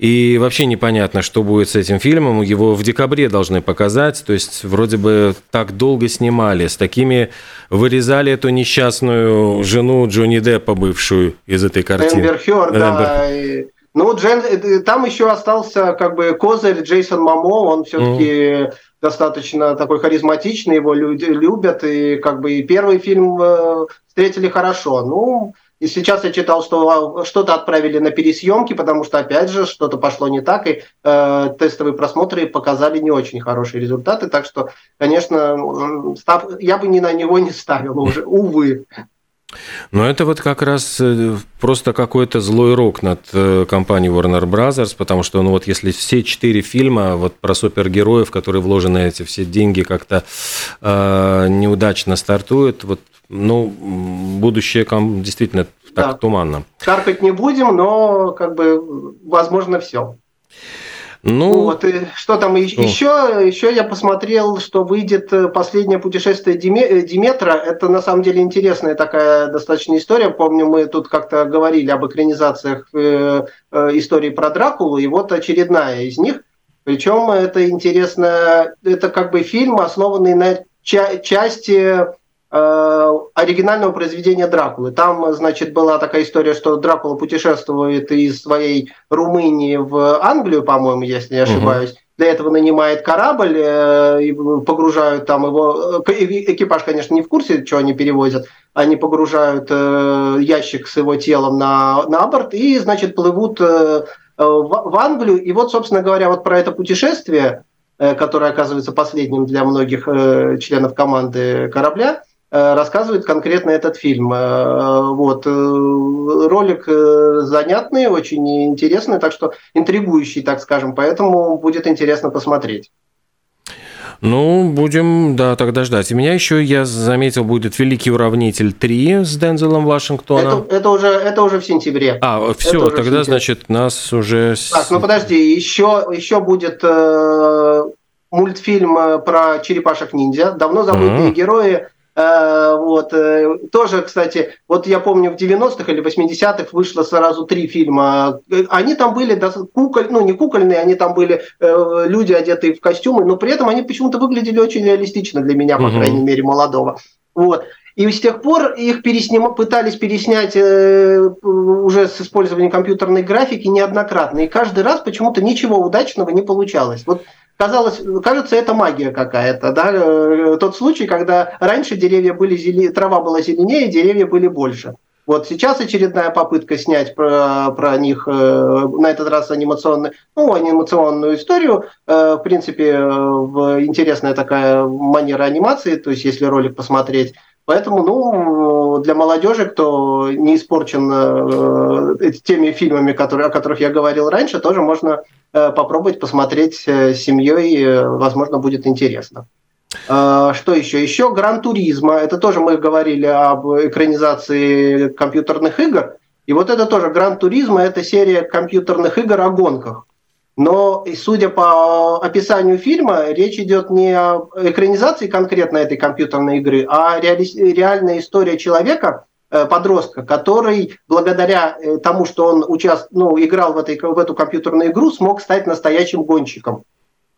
И 0.00 0.38
вообще 0.38 0.64
непонятно, 0.64 1.20
что 1.20 1.42
будет 1.42 1.68
с 1.68 1.76
этим 1.76 1.98
фильмом. 1.98 2.40
Его 2.40 2.74
в 2.74 2.82
декабре 2.82 3.28
должны 3.28 3.60
показать. 3.60 4.24
То 4.26 4.32
есть 4.32 4.64
вроде 4.64 4.96
бы 4.96 5.34
так 5.50 5.76
долго 5.76 6.08
снимали. 6.08 6.68
С 6.68 6.78
такими 6.78 7.28
вырезали 7.68 8.32
эту 8.32 8.48
несчастную 8.48 9.62
жену 9.62 10.08
Джонни 10.08 10.38
Деппа, 10.38 10.74
бывшую 10.74 11.34
из 11.44 11.62
этой 11.62 11.82
картины. 11.82 12.20
Эмбер 12.20 12.38
Хёрд, 12.38 12.72
да. 12.72 13.28
Ну, 13.92 14.16
Джен, 14.16 14.40
э, 14.40 14.78
там 14.80 15.04
еще 15.04 15.28
остался 15.28 15.92
как 15.92 16.14
бы 16.14 16.32
козырь 16.32 16.80
Джейсон 16.80 17.20
Мамо, 17.20 17.48
он 17.48 17.84
все-таки 17.84 18.24
mm. 18.24 18.72
достаточно 19.02 19.74
такой 19.74 19.98
харизматичный, 19.98 20.76
его 20.76 20.94
люди 20.94 21.24
любят, 21.24 21.82
и 21.82 22.16
как 22.16 22.40
бы 22.40 22.52
и 22.52 22.62
первый 22.62 22.98
фильм 22.98 23.42
э, 23.42 23.86
встретили 24.06 24.48
хорошо. 24.48 25.04
Ну, 25.04 25.54
и 25.80 25.86
сейчас 25.86 26.24
я 26.24 26.30
читал, 26.30 26.62
что 26.62 27.24
что-то 27.24 27.54
отправили 27.54 27.98
на 27.98 28.10
пересъемки, 28.10 28.74
потому 28.74 29.02
что, 29.02 29.18
опять 29.18 29.50
же, 29.50 29.66
что-то 29.66 29.96
пошло 29.96 30.28
не 30.28 30.42
так, 30.42 30.66
и 30.66 30.82
э, 31.02 31.54
тестовые 31.58 31.94
просмотры 31.94 32.46
показали 32.46 32.98
не 32.98 33.10
очень 33.10 33.40
хорошие 33.40 33.80
результаты. 33.80 34.28
Так 34.28 34.44
что, 34.44 34.68
конечно, 34.98 35.56
став, 36.16 36.60
я 36.60 36.76
бы 36.76 36.86
ни 36.86 37.00
на 37.00 37.12
него 37.14 37.38
не 37.38 37.50
ставил 37.50 37.98
уже, 37.98 38.22
увы. 38.24 38.84
Но 39.90 40.08
это 40.08 40.24
вот 40.24 40.40
как 40.40 40.62
раз 40.62 40.98
э, 41.00 41.36
просто 41.58 41.92
какой-то 41.92 42.40
злой 42.40 42.74
рок 42.74 43.02
над 43.02 43.20
э, 43.32 43.66
компанией 43.68 44.12
Warner 44.12 44.44
Bros., 44.44 44.94
потому 44.96 45.22
что, 45.22 45.42
ну 45.42 45.50
вот 45.50 45.66
если 45.66 45.90
все 45.90 46.22
четыре 46.22 46.60
фильма 46.60 47.16
вот 47.16 47.34
про 47.36 47.54
супергероев, 47.54 48.30
которые 48.30 48.62
вложены 48.62 48.98
эти 49.08 49.24
все 49.24 49.44
деньги, 49.44 49.82
как-то 49.82 50.24
э, 50.80 51.46
неудачно 51.48 52.16
стартуют, 52.16 52.84
вот 52.84 53.00
ну, 53.30 53.72
будущее 54.40 54.84
действительно 55.22 55.66
так 55.94 56.06
да. 56.06 56.12
туманно. 56.14 56.64
Каркать 56.78 57.22
не 57.22 57.30
будем, 57.30 57.76
но 57.76 58.32
как 58.32 58.54
бы 58.54 59.14
возможно 59.24 59.80
все. 59.80 60.16
Ну, 61.22 61.64
вот, 61.64 61.84
и 61.84 62.06
что 62.14 62.38
там 62.38 62.54
ну. 62.54 62.58
еще? 62.58 63.44
Еще 63.44 63.74
я 63.74 63.84
посмотрел, 63.84 64.58
что 64.58 64.84
выйдет 64.84 65.30
э, 65.32 65.48
последнее 65.48 65.98
путешествие 65.98 66.56
э, 66.56 67.02
Диметра. 67.02 67.52
Это 67.52 67.90
на 67.90 68.00
самом 68.00 68.22
деле 68.22 68.40
интересная 68.40 68.94
такая 68.94 69.48
достаточно 69.48 69.98
история. 69.98 70.30
Помню, 70.30 70.66
мы 70.66 70.86
тут 70.86 71.08
как-то 71.08 71.44
говорили 71.44 71.90
об 71.90 72.06
экранизациях 72.06 72.88
э, 72.94 73.44
э, 73.70 73.90
истории 73.92 74.30
про 74.30 74.48
Дракулу, 74.48 74.96
и 74.96 75.06
вот 75.06 75.30
очередная 75.30 76.04
из 76.04 76.16
них. 76.16 76.40
Причем 76.84 77.30
это 77.30 77.68
интересно, 77.68 78.74
это 78.82 79.10
как 79.10 79.30
бы 79.30 79.42
фильм, 79.42 79.78
основанный 79.78 80.34
на 80.34 80.60
ча- 80.82 81.18
части 81.18 82.06
оригинального 82.50 83.92
произведения 83.92 84.48
Дракулы. 84.48 84.90
Там, 84.90 85.32
значит, 85.32 85.72
была 85.72 85.98
такая 85.98 86.24
история, 86.24 86.54
что 86.54 86.76
Дракула 86.76 87.14
путешествует 87.14 88.10
из 88.10 88.42
своей 88.42 88.92
Румынии 89.08 89.76
в 89.76 90.20
Англию, 90.20 90.64
по-моему, 90.64 91.02
если 91.02 91.34
не 91.34 91.40
ошибаюсь. 91.40 91.90
Угу. 91.90 91.98
Для 92.18 92.26
этого 92.32 92.50
нанимает 92.50 93.02
корабль, 93.02 93.54
э, 93.56 94.34
погружают 94.66 95.26
там 95.26 95.46
его... 95.46 96.02
Э, 96.06 96.12
экипаж, 96.12 96.82
конечно, 96.82 97.14
не 97.14 97.22
в 97.22 97.28
курсе, 97.28 97.64
что 97.64 97.78
они 97.78 97.94
перевозят. 97.94 98.46
Они 98.74 98.96
погружают 98.96 99.70
ящик 99.70 100.86
с 100.86 100.96
его 100.96 101.16
телом 101.16 101.56
на, 101.56 102.04
на 102.08 102.26
борт 102.26 102.52
и, 102.54 102.78
значит, 102.78 103.14
плывут 103.14 103.58
в 103.60 104.96
Англию. 104.98 105.42
И 105.42 105.52
вот, 105.52 105.70
собственно 105.70 106.02
говоря, 106.02 106.30
вот 106.30 106.44
про 106.44 106.58
это 106.58 106.72
путешествие, 106.72 107.64
которое 107.98 108.50
оказывается 108.50 108.92
последним 108.92 109.44
для 109.44 109.64
многих 109.64 110.04
членов 110.60 110.94
команды 110.94 111.68
корабля, 111.68 112.22
Э, 112.22 112.29
рассказывает 112.50 113.24
конкретно 113.24 113.70
этот 113.70 113.96
фильм. 113.96 114.32
Э, 114.32 115.12
вот. 115.12 115.46
Э, 115.46 115.50
ролик 115.50 116.84
занятный, 116.86 118.08
очень 118.08 118.66
интересный, 118.66 119.18
так 119.18 119.32
что 119.32 119.54
интригующий, 119.74 120.42
так 120.42 120.60
скажем, 120.60 120.94
поэтому 120.94 121.56
будет 121.58 121.86
интересно 121.86 122.30
посмотреть. 122.30 122.90
Ну, 124.20 124.70
будем, 124.70 125.34
да, 125.34 125.56
тогда 125.56 125.84
ждать. 125.84 126.10
И 126.10 126.14
меня 126.14 126.34
еще, 126.34 126.62
я 126.62 126.84
заметил, 126.84 127.42
будет 127.42 127.78
«Великий 127.78 128.10
уравнитель 128.10 128.74
3» 128.78 129.24
с 129.24 129.36
Дензелом 129.36 129.86
Вашингтоном. 129.86 130.64
Это, 130.64 130.76
это, 130.76 130.90
уже, 130.90 131.06
это 131.06 131.42
уже 131.42 131.58
в 131.58 131.64
сентябре. 131.64 132.18
А, 132.20 132.52
все, 132.58 132.90
тогда, 132.90 133.24
значит, 133.24 133.70
нас 133.70 134.12
уже... 134.12 134.56
Так, 134.72 134.90
ну 134.90 135.00
подожди, 135.00 135.54
еще, 135.54 136.06
еще 136.12 136.40
будет 136.40 136.80
э, 136.82 137.84
мультфильм 138.30 139.22
про 139.24 139.58
черепашек-ниндзя. 139.60 140.52
Давно 140.52 140.82
забытые 140.82 141.30
mm-hmm. 141.30 141.34
герои 141.34 141.74
Э, 141.74 141.99
вот. 142.76 143.12
Э, 143.12 143.58
тоже, 143.70 144.02
кстати, 144.02 144.54
вот 144.68 144.86
я 144.86 145.00
помню, 145.00 145.30
в 145.30 145.36
90-х 145.36 145.90
или 145.92 146.02
80-х 146.02 146.68
вышло 146.72 147.02
сразу 147.02 147.46
три 147.46 147.66
фильма. 147.66 148.40
Они 148.68 148.94
там 148.94 149.14
были 149.14 149.40
куколь, 149.72 150.08
ну 150.10 150.20
не 150.20 150.32
кукольные, 150.32 150.78
они 150.78 150.94
там 150.94 151.14
были 151.14 151.42
э, 151.60 152.04
люди, 152.06 152.32
одетые 152.32 152.74
в 152.74 152.80
костюмы, 152.80 153.24
но 153.24 153.36
при 153.36 153.52
этом 153.52 153.68
они 153.68 153.82
почему-то 153.82 154.18
выглядели 154.18 154.58
очень 154.58 154.84
реалистично 154.84 155.40
для 155.40 155.54
меня, 155.54 155.78
по 155.78 155.84
угу. 155.84 155.96
крайней 155.96 156.22
мере, 156.22 156.42
молодого. 156.42 156.98
Вот. 157.34 157.64
И 157.96 158.10
с 158.10 158.20
тех 158.20 158.40
пор 158.40 158.72
их 158.72 159.02
пересним... 159.02 159.54
пытались 159.54 159.96
переснять 159.96 160.56
э, 160.56 161.18
уже 161.42 162.08
с 162.08 162.20
использованием 162.20 162.70
компьютерной 162.70 163.22
графики 163.22 163.66
неоднократно. 163.66 164.40
И 164.40 164.48
каждый 164.48 164.84
раз 164.84 165.00
почему-то 165.00 165.42
ничего 165.42 165.78
удачного 165.78 166.30
не 166.30 166.42
получалось. 166.42 167.02
Вот 167.06 167.24
казалось, 167.60 168.00
кажется, 168.24 168.56
это 168.56 168.72
магия 168.72 169.10
какая-то, 169.10 169.72
да, 169.72 169.90
э, 169.92 170.56
тот 170.58 170.76
случай, 170.76 171.06
когда 171.06 171.58
раньше 171.60 171.94
деревья 171.94 172.32
были 172.32 172.56
зеле... 172.56 172.90
трава 172.90 173.20
была 173.20 173.42
зеленее, 173.42 173.88
деревья 173.88 174.26
были 174.26 174.48
больше. 174.48 174.94
Вот 175.26 175.46
сейчас 175.46 175.78
очередная 175.78 176.30
попытка 176.30 176.78
снять 176.78 177.14
про, 177.14 177.70
про 177.76 177.98
них, 177.98 178.26
э, 178.26 178.32
на 178.32 179.10
этот 179.10 179.28
раз 179.28 179.50
анимационную, 179.50 180.14
ну, 180.34 180.54
анимационную 180.54 181.36
историю. 181.36 181.84
Э, 182.06 182.36
в 182.36 182.42
принципе, 182.42 182.98
в 182.98 183.84
интересная 183.84 184.32
такая 184.32 184.82
манера 184.84 185.44
анимации, 185.44 185.96
то 185.96 186.10
есть 186.10 186.24
если 186.24 186.46
ролик 186.46 186.74
посмотреть. 186.74 187.34
Поэтому, 187.70 188.02
ну, 188.02 188.98
для 188.98 189.14
молодежи, 189.14 189.66
кто 189.66 190.30
не 190.32 190.56
испорчен 190.56 191.10
э, 191.12 192.32
теми 192.42 192.72
фильмами, 192.72 193.12
которые, 193.12 193.46
о 193.46 193.50
которых 193.50 193.80
я 193.80 193.90
говорил 193.90 194.28
раньше, 194.28 194.58
тоже 194.58 194.82
можно 194.82 195.22
Э, 195.52 195.72
попробовать 195.72 196.20
посмотреть 196.20 196.84
э, 196.86 197.12
с 197.12 197.22
семьей, 197.22 197.82
э, 197.82 198.06
возможно, 198.06 198.58
будет 198.58 198.86
интересно. 198.86 199.46
Что 200.06 200.72
еще? 200.72 201.02
Еще 201.02 201.34
Гран 201.34 201.62
Туризма. 201.62 202.14
Это 202.14 202.38
тоже 202.38 202.60
мы 202.60 202.76
говорили 202.76 203.26
об 203.26 203.66
экранизации 203.66 205.08
компьютерных 205.08 205.80
игр. 205.80 206.14
И 206.46 206.52
вот 206.52 206.70
это 206.70 206.86
тоже 206.86 207.08
Гран 207.08 207.38
Туризма, 207.38 207.82
это 207.82 208.04
серия 208.04 208.42
компьютерных 208.42 209.18
игр 209.18 209.40
о 209.40 209.50
гонках. 209.50 210.06
Но, 210.60 211.04
судя 211.16 211.48
по 211.48 212.18
описанию 212.18 212.76
фильма, 212.76 213.30
речь 213.30 213.58
идет 213.58 213.88
не 213.88 214.12
о 214.12 214.48
экранизации 214.56 215.26
конкретно 215.26 215.78
этой 215.78 215.96
компьютерной 215.96 216.58
игры, 216.58 216.86
а 216.88 217.18
реали... 217.18 217.44
реальная 217.72 218.18
история 218.18 218.58
человека, 218.58 219.24
Э, 219.52 219.66
подростка, 219.66 220.22
который 220.22 220.96
благодаря 221.08 221.76
э, 221.76 221.98
тому, 221.98 222.24
что 222.24 222.46
он 222.46 222.64
участ... 222.66 223.08
ну, 223.10 223.36
играл 223.36 223.72
в, 223.72 223.78
этой, 223.78 223.98
в 224.00 224.18
эту 224.18 224.32
компьютерную 224.32 224.90
игру, 224.90 225.10
смог 225.10 225.40
стать 225.40 225.66
настоящим 225.66 226.22
гонщиком. 226.22 226.84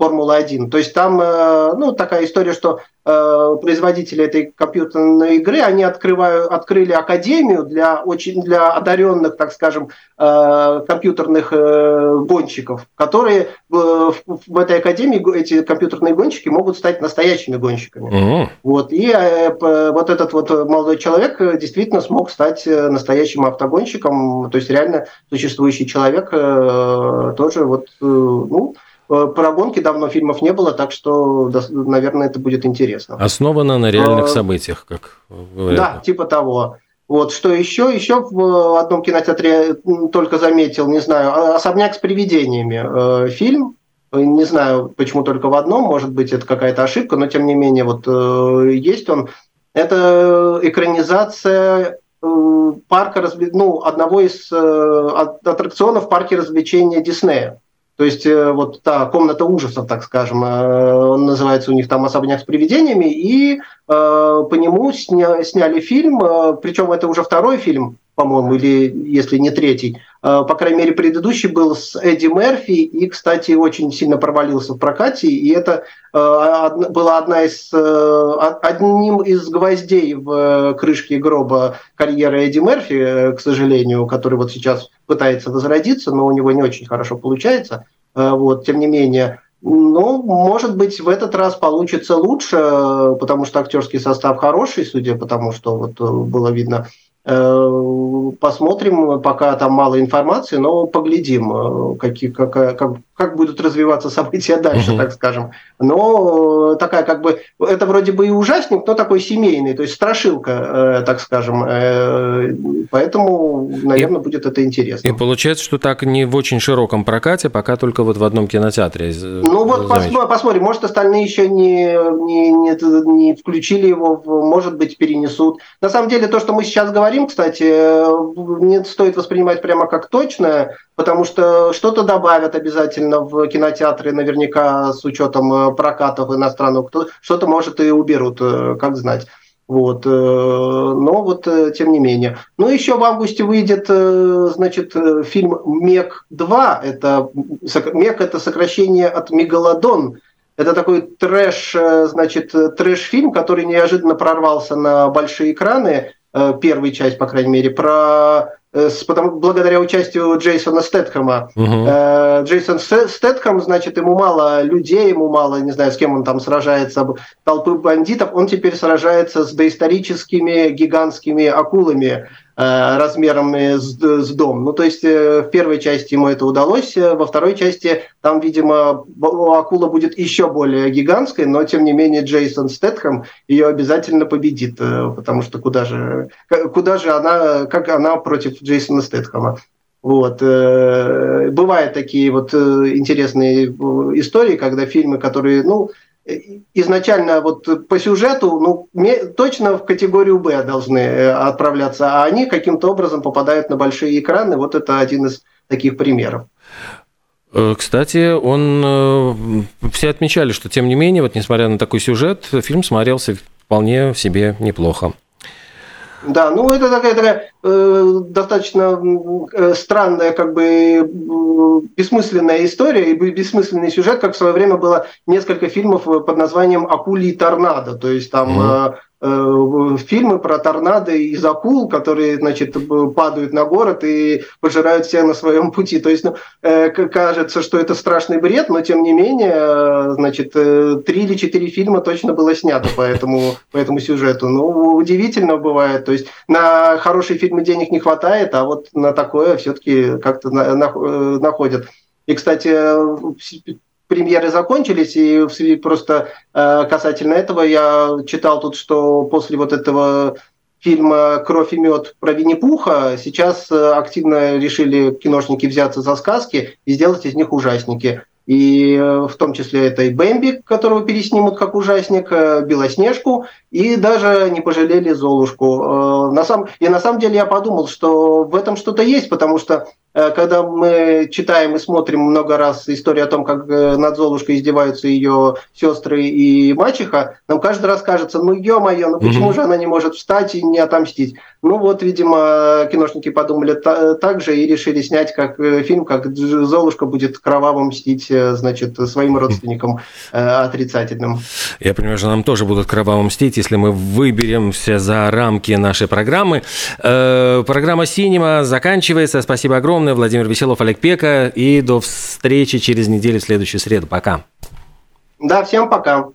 Формула-1. 0.02 0.68
То 0.68 0.78
есть 0.78 0.94
там 0.94 1.20
э, 1.20 1.74
ну, 1.76 1.92
такая 1.92 2.24
история, 2.24 2.54
что 2.54 2.80
э, 3.04 3.56
производители 3.62 4.24
этой 4.24 4.52
компьютерной 4.52 5.36
игры, 5.36 5.60
они 5.60 5.84
открывают, 5.84 6.50
открыли 6.50 6.90
академию 6.90 7.62
для, 7.62 8.02
очень, 8.02 8.42
для 8.42 8.72
одаренных, 8.72 9.36
так 9.36 9.52
скажем, 9.52 9.90
э, 10.18 10.84
компьютерных 10.88 11.52
гонщиков, 11.52 12.86
которые 12.96 13.48
в, 13.68 14.58
этой 14.58 14.78
академии, 14.78 15.38
эти 15.38 15.62
компьютерные 15.62 16.14
гонщики 16.14 16.48
могут 16.48 16.76
стать 16.76 17.00
настоящими 17.00 17.56
гонщиками. 17.56 18.10
Mm-hmm. 18.10 18.48
Вот. 18.64 18.92
И 18.92 19.14
вот 19.60 20.10
этот 20.10 20.32
вот 20.32 20.50
молодой 20.50 20.98
человек 20.98 21.38
действительно 21.58 22.00
смог 22.00 22.30
стать 22.30 22.66
настоящим 22.66 23.44
автогонщиком, 23.44 24.50
то 24.50 24.58
есть 24.58 24.68
реально 24.68 25.06
существующий 25.30 25.86
человек 25.86 26.30
тоже 26.30 27.64
вот, 27.64 27.86
ну, 28.00 28.74
про 29.34 29.52
гонки 29.52 29.80
давно 29.80 30.08
фильмов 30.08 30.42
не 30.42 30.52
было, 30.52 30.72
так 30.72 30.92
что, 30.92 31.50
наверное, 31.70 32.28
это 32.28 32.38
будет 32.38 32.64
интересно. 32.64 33.16
Основано 33.16 33.78
на 33.78 33.90
реальных 33.90 34.28
событиях, 34.28 34.86
как 34.86 35.18
говорят. 35.28 35.76
Да, 35.76 36.00
типа 36.04 36.24
того. 36.24 36.78
Вот, 37.08 37.32
что 37.32 37.52
еще? 37.52 37.92
Еще 37.94 38.20
в 38.20 38.78
одном 38.78 39.02
кинотеатре 39.02 39.74
только 40.12 40.38
заметил, 40.38 40.88
не 40.88 41.00
знаю, 41.00 41.54
«Особняк 41.54 41.94
с 41.94 41.98
привидениями» 41.98 43.28
фильм, 43.30 43.76
не 44.12 44.44
знаю, 44.44 44.92
почему 44.96 45.22
только 45.22 45.48
в 45.48 45.54
одном, 45.54 45.84
может 45.84 46.12
быть, 46.12 46.32
это 46.32 46.46
какая-то 46.46 46.84
ошибка, 46.84 47.16
но 47.16 47.26
тем 47.26 47.46
не 47.46 47.54
менее, 47.54 47.84
вот 47.84 48.06
есть 48.70 49.08
он. 49.08 49.28
Это 49.74 50.60
экранизация 50.62 51.98
Э, 52.22 52.72
парка, 52.88 53.28
ну, 53.52 53.82
одного 53.82 54.20
из 54.20 54.50
э, 54.52 55.08
аттракционов 55.44 56.08
парке 56.08 56.36
развлечения 56.36 57.02
Диснея. 57.02 57.60
То 57.96 58.04
есть 58.04 58.26
э, 58.26 58.52
вот 58.52 58.82
та 58.82 59.06
комната 59.06 59.44
ужасов, 59.44 59.86
так 59.86 60.02
скажем, 60.02 60.42
он 60.42 61.26
называется 61.26 61.70
у 61.70 61.74
них 61.74 61.88
там 61.88 62.04
«Особняк 62.04 62.40
с 62.40 62.44
привидениями», 62.44 63.12
и 63.12 63.60
по 63.86 64.54
нему 64.54 64.92
сня, 64.92 65.42
сняли 65.44 65.80
фильм, 65.80 66.18
причем 66.62 66.90
это 66.92 67.08
уже 67.08 67.22
второй 67.22 67.58
фильм, 67.58 67.98
по-моему, 68.14 68.54
или 68.54 68.92
если 69.08 69.38
не 69.38 69.50
третий. 69.50 69.98
По 70.20 70.54
крайней 70.54 70.78
мере, 70.78 70.92
предыдущий 70.92 71.48
был 71.48 71.74
с 71.74 71.96
Эдди 71.96 72.26
Мерфи, 72.26 72.70
и, 72.70 73.08
кстати, 73.08 73.52
очень 73.52 73.90
сильно 73.90 74.18
провалился 74.18 74.74
в 74.74 74.78
прокате, 74.78 75.28
и 75.28 75.50
это 75.50 75.84
была 76.12 77.18
одна 77.18 77.42
из, 77.42 77.72
одним 77.72 79.22
из 79.22 79.48
гвоздей 79.48 80.14
в 80.14 80.74
крышке 80.74 81.18
гроба 81.18 81.78
карьеры 81.96 82.44
Эдди 82.44 82.58
Мерфи, 82.58 83.34
к 83.34 83.40
сожалению, 83.40 84.06
который 84.06 84.36
вот 84.36 84.52
сейчас 84.52 84.90
пытается 85.06 85.50
возродиться, 85.50 86.14
но 86.14 86.26
у 86.26 86.32
него 86.32 86.52
не 86.52 86.62
очень 86.62 86.86
хорошо 86.86 87.16
получается. 87.16 87.86
Вот, 88.14 88.66
тем 88.66 88.78
не 88.78 88.86
менее, 88.86 89.40
ну, 89.62 90.22
может 90.22 90.76
быть, 90.76 91.00
в 91.00 91.08
этот 91.08 91.34
раз 91.34 91.54
получится 91.54 92.16
лучше, 92.16 92.56
потому 93.18 93.46
что 93.46 93.60
актерский 93.60 93.98
состав 93.98 94.36
хороший, 94.36 94.84
судя 94.84 95.16
по 95.16 95.26
тому, 95.26 95.50
что 95.50 95.76
вот 95.76 95.98
было 95.98 96.50
видно 96.50 96.88
Э, 97.24 97.68
посмотрим, 98.42 99.22
пока 99.22 99.54
там 99.54 99.72
мало 99.72 100.00
информации, 100.00 100.56
но 100.56 100.86
поглядим, 100.86 101.52
э, 101.52 101.96
какие, 101.96 102.30
как, 102.30 102.52
как, 102.52 102.96
как 103.22 103.36
будут 103.36 103.60
развиваться 103.60 104.10
события 104.10 104.56
дальше, 104.56 104.92
uh-huh. 104.92 104.96
так 104.96 105.12
скажем. 105.12 105.52
Но 105.78 106.74
такая 106.74 107.04
как 107.04 107.22
бы, 107.22 107.40
это 107.60 107.86
вроде 107.86 108.10
бы 108.10 108.26
и 108.26 108.30
ужасник, 108.30 108.84
но 108.86 108.94
такой 108.94 109.20
семейный, 109.20 109.74
то 109.74 109.82
есть 109.82 109.94
страшилка, 109.94 110.50
э, 110.50 111.02
так 111.06 111.20
скажем. 111.20 111.62
Поэтому, 112.90 113.70
наверное, 113.84 114.20
и, 114.20 114.24
будет 114.24 114.46
это 114.46 114.64
интересно. 114.64 115.06
И 115.06 115.12
получается, 115.12 115.62
что 115.62 115.78
так 115.78 116.02
не 116.02 116.24
в 116.24 116.34
очень 116.34 116.58
широком 116.58 117.04
прокате, 117.04 117.48
пока 117.48 117.76
только 117.76 118.02
вот 118.02 118.16
в 118.16 118.24
одном 118.24 118.48
кинотеатре. 118.48 119.14
Ну 119.22 119.64
вот 119.64 119.88
посмотрим, 119.88 120.28
посмотрим, 120.28 120.62
может 120.64 120.84
остальные 120.84 121.22
еще 121.22 121.48
не, 121.48 121.94
не, 122.24 122.50
не, 122.50 123.12
не 123.12 123.34
включили 123.36 123.86
его, 123.86 124.20
может 124.24 124.76
быть, 124.76 124.96
перенесут. 124.98 125.60
На 125.80 125.88
самом 125.88 126.08
деле, 126.08 126.26
то, 126.26 126.40
что 126.40 126.52
мы 126.52 126.64
сейчас 126.64 126.90
говорим, 126.90 127.28
кстати, 127.28 127.62
не 128.64 128.84
стоит 128.84 129.16
воспринимать 129.16 129.62
прямо 129.62 129.86
как 129.86 130.08
точное, 130.08 130.76
потому 130.96 131.24
что 131.24 131.72
что-то 131.72 132.02
добавят 132.02 132.54
обязательно 132.54 133.11
в 133.20 133.46
кинотеатры, 133.48 134.12
наверняка 134.12 134.92
с 134.92 135.04
учетом 135.04 135.52
э, 135.52 135.74
прокатов 135.74 136.30
иностранных, 136.30 136.90
что-то, 137.20 137.46
может, 137.46 137.80
и 137.80 137.90
уберут, 137.90 138.38
э, 138.40 138.76
как 138.80 138.96
знать. 138.96 139.26
Вот. 139.68 140.04
Э, 140.06 140.10
но 140.10 141.22
вот 141.22 141.46
тем 141.76 141.92
не 141.92 141.98
менее. 141.98 142.38
Ну, 142.58 142.68
еще 142.68 142.96
в 142.96 143.04
августе 143.04 143.44
выйдет, 143.44 143.86
значит, 143.88 144.94
фильм 145.26 145.58
«Мег-2». 145.64 146.80
Это, 146.82 147.28
«Мег»– 147.92 148.20
это 148.20 148.38
сокращение 148.38 149.08
от 149.08 149.30
«Мегалодон». 149.30 150.20
Это 150.56 150.74
такой 150.74 151.02
трэш, 151.02 151.74
значит, 152.10 152.52
трэш-фильм, 152.52 153.32
который 153.32 153.64
неожиданно 153.64 154.14
прорвался 154.14 154.76
на 154.76 155.08
большие 155.08 155.52
экраны. 155.52 156.12
Первую 156.60 156.92
часть, 156.92 157.18
по 157.18 157.26
крайней 157.26 157.50
мере, 157.50 157.70
про 157.70 158.58
э, 158.72 158.90
потому, 159.06 159.32
благодаря 159.32 159.80
участию 159.80 160.38
Джейсона 160.38 160.80
Стэтхэма. 160.80 161.50
Uh-huh. 161.54 162.44
Джейсон 162.44 162.78
Стэтхэм, 162.78 163.60
значит, 163.60 163.96
ему 163.96 164.18
мало 164.18 164.62
людей, 164.62 165.08
ему 165.10 165.28
мало, 165.28 165.56
не 165.60 165.72
знаю, 165.72 165.92
с 165.92 165.96
кем 165.96 166.14
он 166.14 166.24
там 166.24 166.40
сражается, 166.40 167.06
толпы 167.44 167.74
бандитов, 167.74 168.30
он 168.32 168.46
теперь 168.46 168.76
сражается 168.76 169.44
с 169.44 169.52
доисторическими 169.52 170.70
гигантскими 170.70 171.46
акулами, 171.46 172.28
Э, 172.51 172.51
размером 172.56 173.54
с, 173.54 173.96
с 173.98 174.30
дом. 174.30 174.64
Ну, 174.64 174.72
то 174.72 174.82
есть 174.82 175.04
э, 175.04 175.42
в 175.42 175.50
первой 175.50 175.78
части 175.78 176.14
ему 176.14 176.28
это 176.28 176.44
удалось, 176.44 176.96
э, 176.96 177.14
во 177.14 177.26
второй 177.26 177.54
части 177.54 178.02
там, 178.20 178.40
видимо, 178.40 179.04
акула 179.58 179.88
будет 179.88 180.18
еще 180.18 180.50
более 180.50 180.90
гигантской, 180.90 181.46
но, 181.46 181.64
тем 181.64 181.84
не 181.84 181.92
менее, 181.92 182.22
Джейсон 182.22 182.68
Стэтхэм 182.68 183.24
ее 183.48 183.66
обязательно 183.68 184.26
победит, 184.26 184.76
потому 184.78 185.42
что 185.42 185.58
куда 185.58 185.84
же, 185.84 186.28
куда 186.74 186.98
же 186.98 187.10
она, 187.10 187.66
как 187.66 187.88
она 187.88 188.16
против 188.16 188.62
Джейсона 188.62 189.02
Стэтхэма. 189.02 189.58
Вот. 190.02 190.40
Бывают 190.40 191.94
такие 191.94 192.30
вот 192.32 192.52
интересные 192.52 193.66
истории, 193.66 194.56
когда 194.56 194.84
фильмы, 194.84 195.18
которые, 195.18 195.62
ну, 195.62 195.90
изначально 196.74 197.40
вот 197.40 197.88
по 197.88 197.98
сюжету 197.98 198.60
ну, 198.60 198.88
точно 199.36 199.76
в 199.76 199.84
категорию 199.84 200.38
Б 200.38 200.62
должны 200.62 200.98
э, 200.98 201.32
отправляться, 201.32 202.22
а 202.22 202.24
они 202.24 202.46
каким-то 202.46 202.90
образом 202.90 203.22
попадают 203.22 203.70
на 203.70 203.76
большие 203.76 204.18
экраны. 204.18 204.56
Вот 204.56 204.74
это 204.74 205.00
один 205.00 205.26
из 205.26 205.42
таких 205.68 205.96
примеров. 205.96 206.46
Э, 207.52 207.74
кстати, 207.76 208.32
он 208.32 208.82
э, 208.84 209.88
все 209.92 210.10
отмечали, 210.10 210.52
что 210.52 210.68
тем 210.68 210.88
не 210.88 210.94
менее, 210.94 211.22
вот 211.22 211.34
несмотря 211.34 211.68
на 211.68 211.78
такой 211.78 212.00
сюжет, 212.00 212.46
фильм 212.62 212.82
смотрелся 212.82 213.36
вполне 213.64 214.14
себе 214.14 214.56
неплохо. 214.60 215.12
Да, 216.26 216.50
ну 216.50 216.70
это 216.70 216.88
такая, 216.88 217.14
такая 217.14 217.51
достаточно 217.62 219.00
э, 219.52 219.74
странная, 219.74 220.32
как 220.32 220.52
бы 220.52 220.62
э, 220.64 221.02
бессмысленная 221.96 222.64
история 222.64 223.12
и 223.12 223.14
бессмысленный 223.14 223.90
сюжет, 223.90 224.20
как 224.20 224.34
в 224.34 224.36
свое 224.36 224.52
время 224.52 224.76
было 224.76 225.06
несколько 225.26 225.68
фильмов 225.68 226.04
под 226.04 226.36
названием 226.36 226.86
«Акулий 226.86 227.32
торнадо». 227.32 227.94
То 227.94 228.08
есть 228.08 228.30
там 228.30 228.58
mm-hmm. 228.58 228.94
Э, 229.24 229.96
фильмы 230.04 230.40
про 230.40 230.58
торнадо 230.58 231.12
из 231.12 231.44
акул, 231.44 231.88
которые, 231.88 232.38
значит, 232.38 232.76
падают 233.14 233.52
на 233.52 233.64
город 233.64 234.02
и 234.02 234.42
пожирают 234.58 235.06
всех 235.06 235.24
на 235.24 235.34
своем 235.34 235.70
пути. 235.70 236.00
То 236.00 236.10
есть, 236.10 236.24
ну, 236.24 236.34
э, 236.62 236.90
кажется, 236.90 237.62
что 237.62 237.78
это 237.78 237.94
страшный 237.94 238.40
бред, 238.40 238.68
но 238.68 238.80
тем 238.80 239.04
не 239.04 239.12
менее, 239.12 239.52
э, 239.54 240.14
значит, 240.14 240.52
три 240.52 241.22
или 241.22 241.34
четыре 241.36 241.68
фильма 241.68 242.00
точно 242.00 242.32
было 242.32 242.52
снято 242.56 242.88
по 242.96 243.02
этому, 243.02 243.54
по 243.70 243.76
этому 243.76 244.00
сюжету. 244.00 244.48
Ну, 244.48 244.96
удивительно 244.96 245.56
бывает. 245.56 246.04
То 246.04 246.10
есть, 246.10 246.26
на 246.48 246.98
хорошие 246.98 247.38
фильмы 247.52 247.64
денег 247.64 247.90
не 247.90 248.00
хватает, 248.00 248.54
а 248.54 248.64
вот 248.64 248.88
на 248.94 249.12
такое 249.12 249.56
все-таки 249.58 250.18
как-то 250.18 250.50
находят. 250.50 251.86
И, 252.26 252.34
кстати, 252.34 252.70
премьеры 254.06 254.50
закончились, 254.50 255.16
и 255.16 255.76
просто 255.76 256.28
э, 256.54 256.84
касательно 256.88 257.34
этого 257.34 257.62
я 257.62 258.18
читал 258.26 258.60
тут, 258.60 258.76
что 258.76 259.24
после 259.24 259.56
вот 259.56 259.72
этого 259.72 260.36
фильма 260.80 261.42
«Кровь 261.46 261.72
и 261.72 261.78
мед» 261.78 262.14
про 262.20 262.32
Винни-Пуха 262.32 263.16
сейчас 263.22 263.70
э, 263.70 263.92
активно 263.92 264.58
решили 264.58 265.12
киношники 265.12 265.66
взяться 265.66 266.00
за 266.00 266.16
сказки 266.16 266.78
и 266.84 266.92
сделать 266.92 267.26
из 267.26 267.34
них 267.34 267.52
ужасники. 267.52 268.22
И 268.46 268.94
э, 268.94 269.26
в 269.26 269.34
том 269.36 269.52
числе 269.52 269.86
это 269.86 270.02
и 270.02 270.10
Бэмби, 270.10 270.62
которого 270.64 271.04
переснимут 271.04 271.58
как 271.58 271.74
ужасник, 271.74 272.30
Белоснежку, 272.66 273.46
и 273.70 273.96
даже 273.96 274.50
не 274.50 274.60
пожалели 274.60 275.12
Золушку. 275.12 276.30
На 276.32 276.44
самом... 276.44 276.68
И 276.80 276.88
на 276.88 277.00
самом 277.00 277.20
деле 277.20 277.36
я 277.36 277.46
подумал, 277.46 277.86
что 277.86 278.44
в 278.44 278.54
этом 278.56 278.76
что-то 278.76 279.02
есть, 279.02 279.28
потому 279.28 279.58
что 279.58 279.86
Э, 279.86 280.01
когда 280.14 280.62
мы 280.62 281.28
читаем 281.32 281.74
и 281.74 281.78
смотрим 281.78 282.20
много 282.20 282.56
раз 282.56 282.88
историю 282.88 283.24
о 283.24 283.28
том, 283.28 283.44
как 283.44 283.68
э, 283.68 283.96
над 283.96 284.16
Золушкой 284.16 284.56
издеваются 284.56 285.08
ее 285.08 285.56
сестры 285.74 286.24
и 286.24 286.72
мачеха, 286.74 287.38
нам 287.48 287.60
каждый 287.60 287.86
раз 287.86 288.02
кажется, 288.02 288.38
ну 288.38 288.52
ё-моё, 288.52 289.08
ну 289.08 289.20
почему 289.20 289.52
же 289.52 289.62
она 289.62 289.76
не 289.76 289.86
может 289.86 290.14
встать 290.14 290.54
и 290.54 290.62
не 290.62 290.78
отомстить? 290.78 291.36
Ну 291.62 291.78
вот, 291.78 292.02
видимо, 292.02 292.88
киношники 292.90 293.30
подумали 293.30 293.74
так 293.74 294.40
же 294.40 294.56
и 294.56 294.66
решили 294.66 295.00
снять 295.00 295.32
как 295.34 295.58
э, 295.60 295.82
фильм, 295.82 296.04
как 296.04 296.26
Золушка 296.36 297.06
будет 297.06 297.38
кроваво 297.38 297.80
мстить, 297.84 298.26
значит, 298.28 298.96
своим 299.08 299.38
родственникам 299.38 300.00
отрицательным. 300.32 301.38
Я 301.80 301.94
понимаю, 301.94 302.18
что 302.18 302.26
нам 302.28 302.42
тоже 302.42 302.64
будут 302.64 302.86
кроваво 302.86 303.22
мстить, 303.22 303.56
если 303.56 303.76
мы 303.76 303.92
выберемся 303.92 304.98
за 304.98 305.30
рамки 305.30 305.72
нашей 305.72 306.08
программы. 306.08 306.62
Программа 306.98 308.06
«Синема» 308.06 308.64
заканчивается. 308.64 309.40
Спасибо 309.40 309.76
огромное 309.76 310.01
огромное. 310.02 310.14
Владимир 310.14 310.48
Веселов, 310.48 310.80
Олег 310.80 310.98
Пека. 310.98 311.52
И 311.54 311.80
до 311.80 312.00
встречи 312.00 312.78
через 312.78 313.08
неделю 313.08 313.38
в 313.40 313.42
следующую 313.42 313.80
среду. 313.80 314.06
Пока. 314.06 314.44
Да, 315.38 315.64
всем 315.64 315.88
пока. 315.88 316.28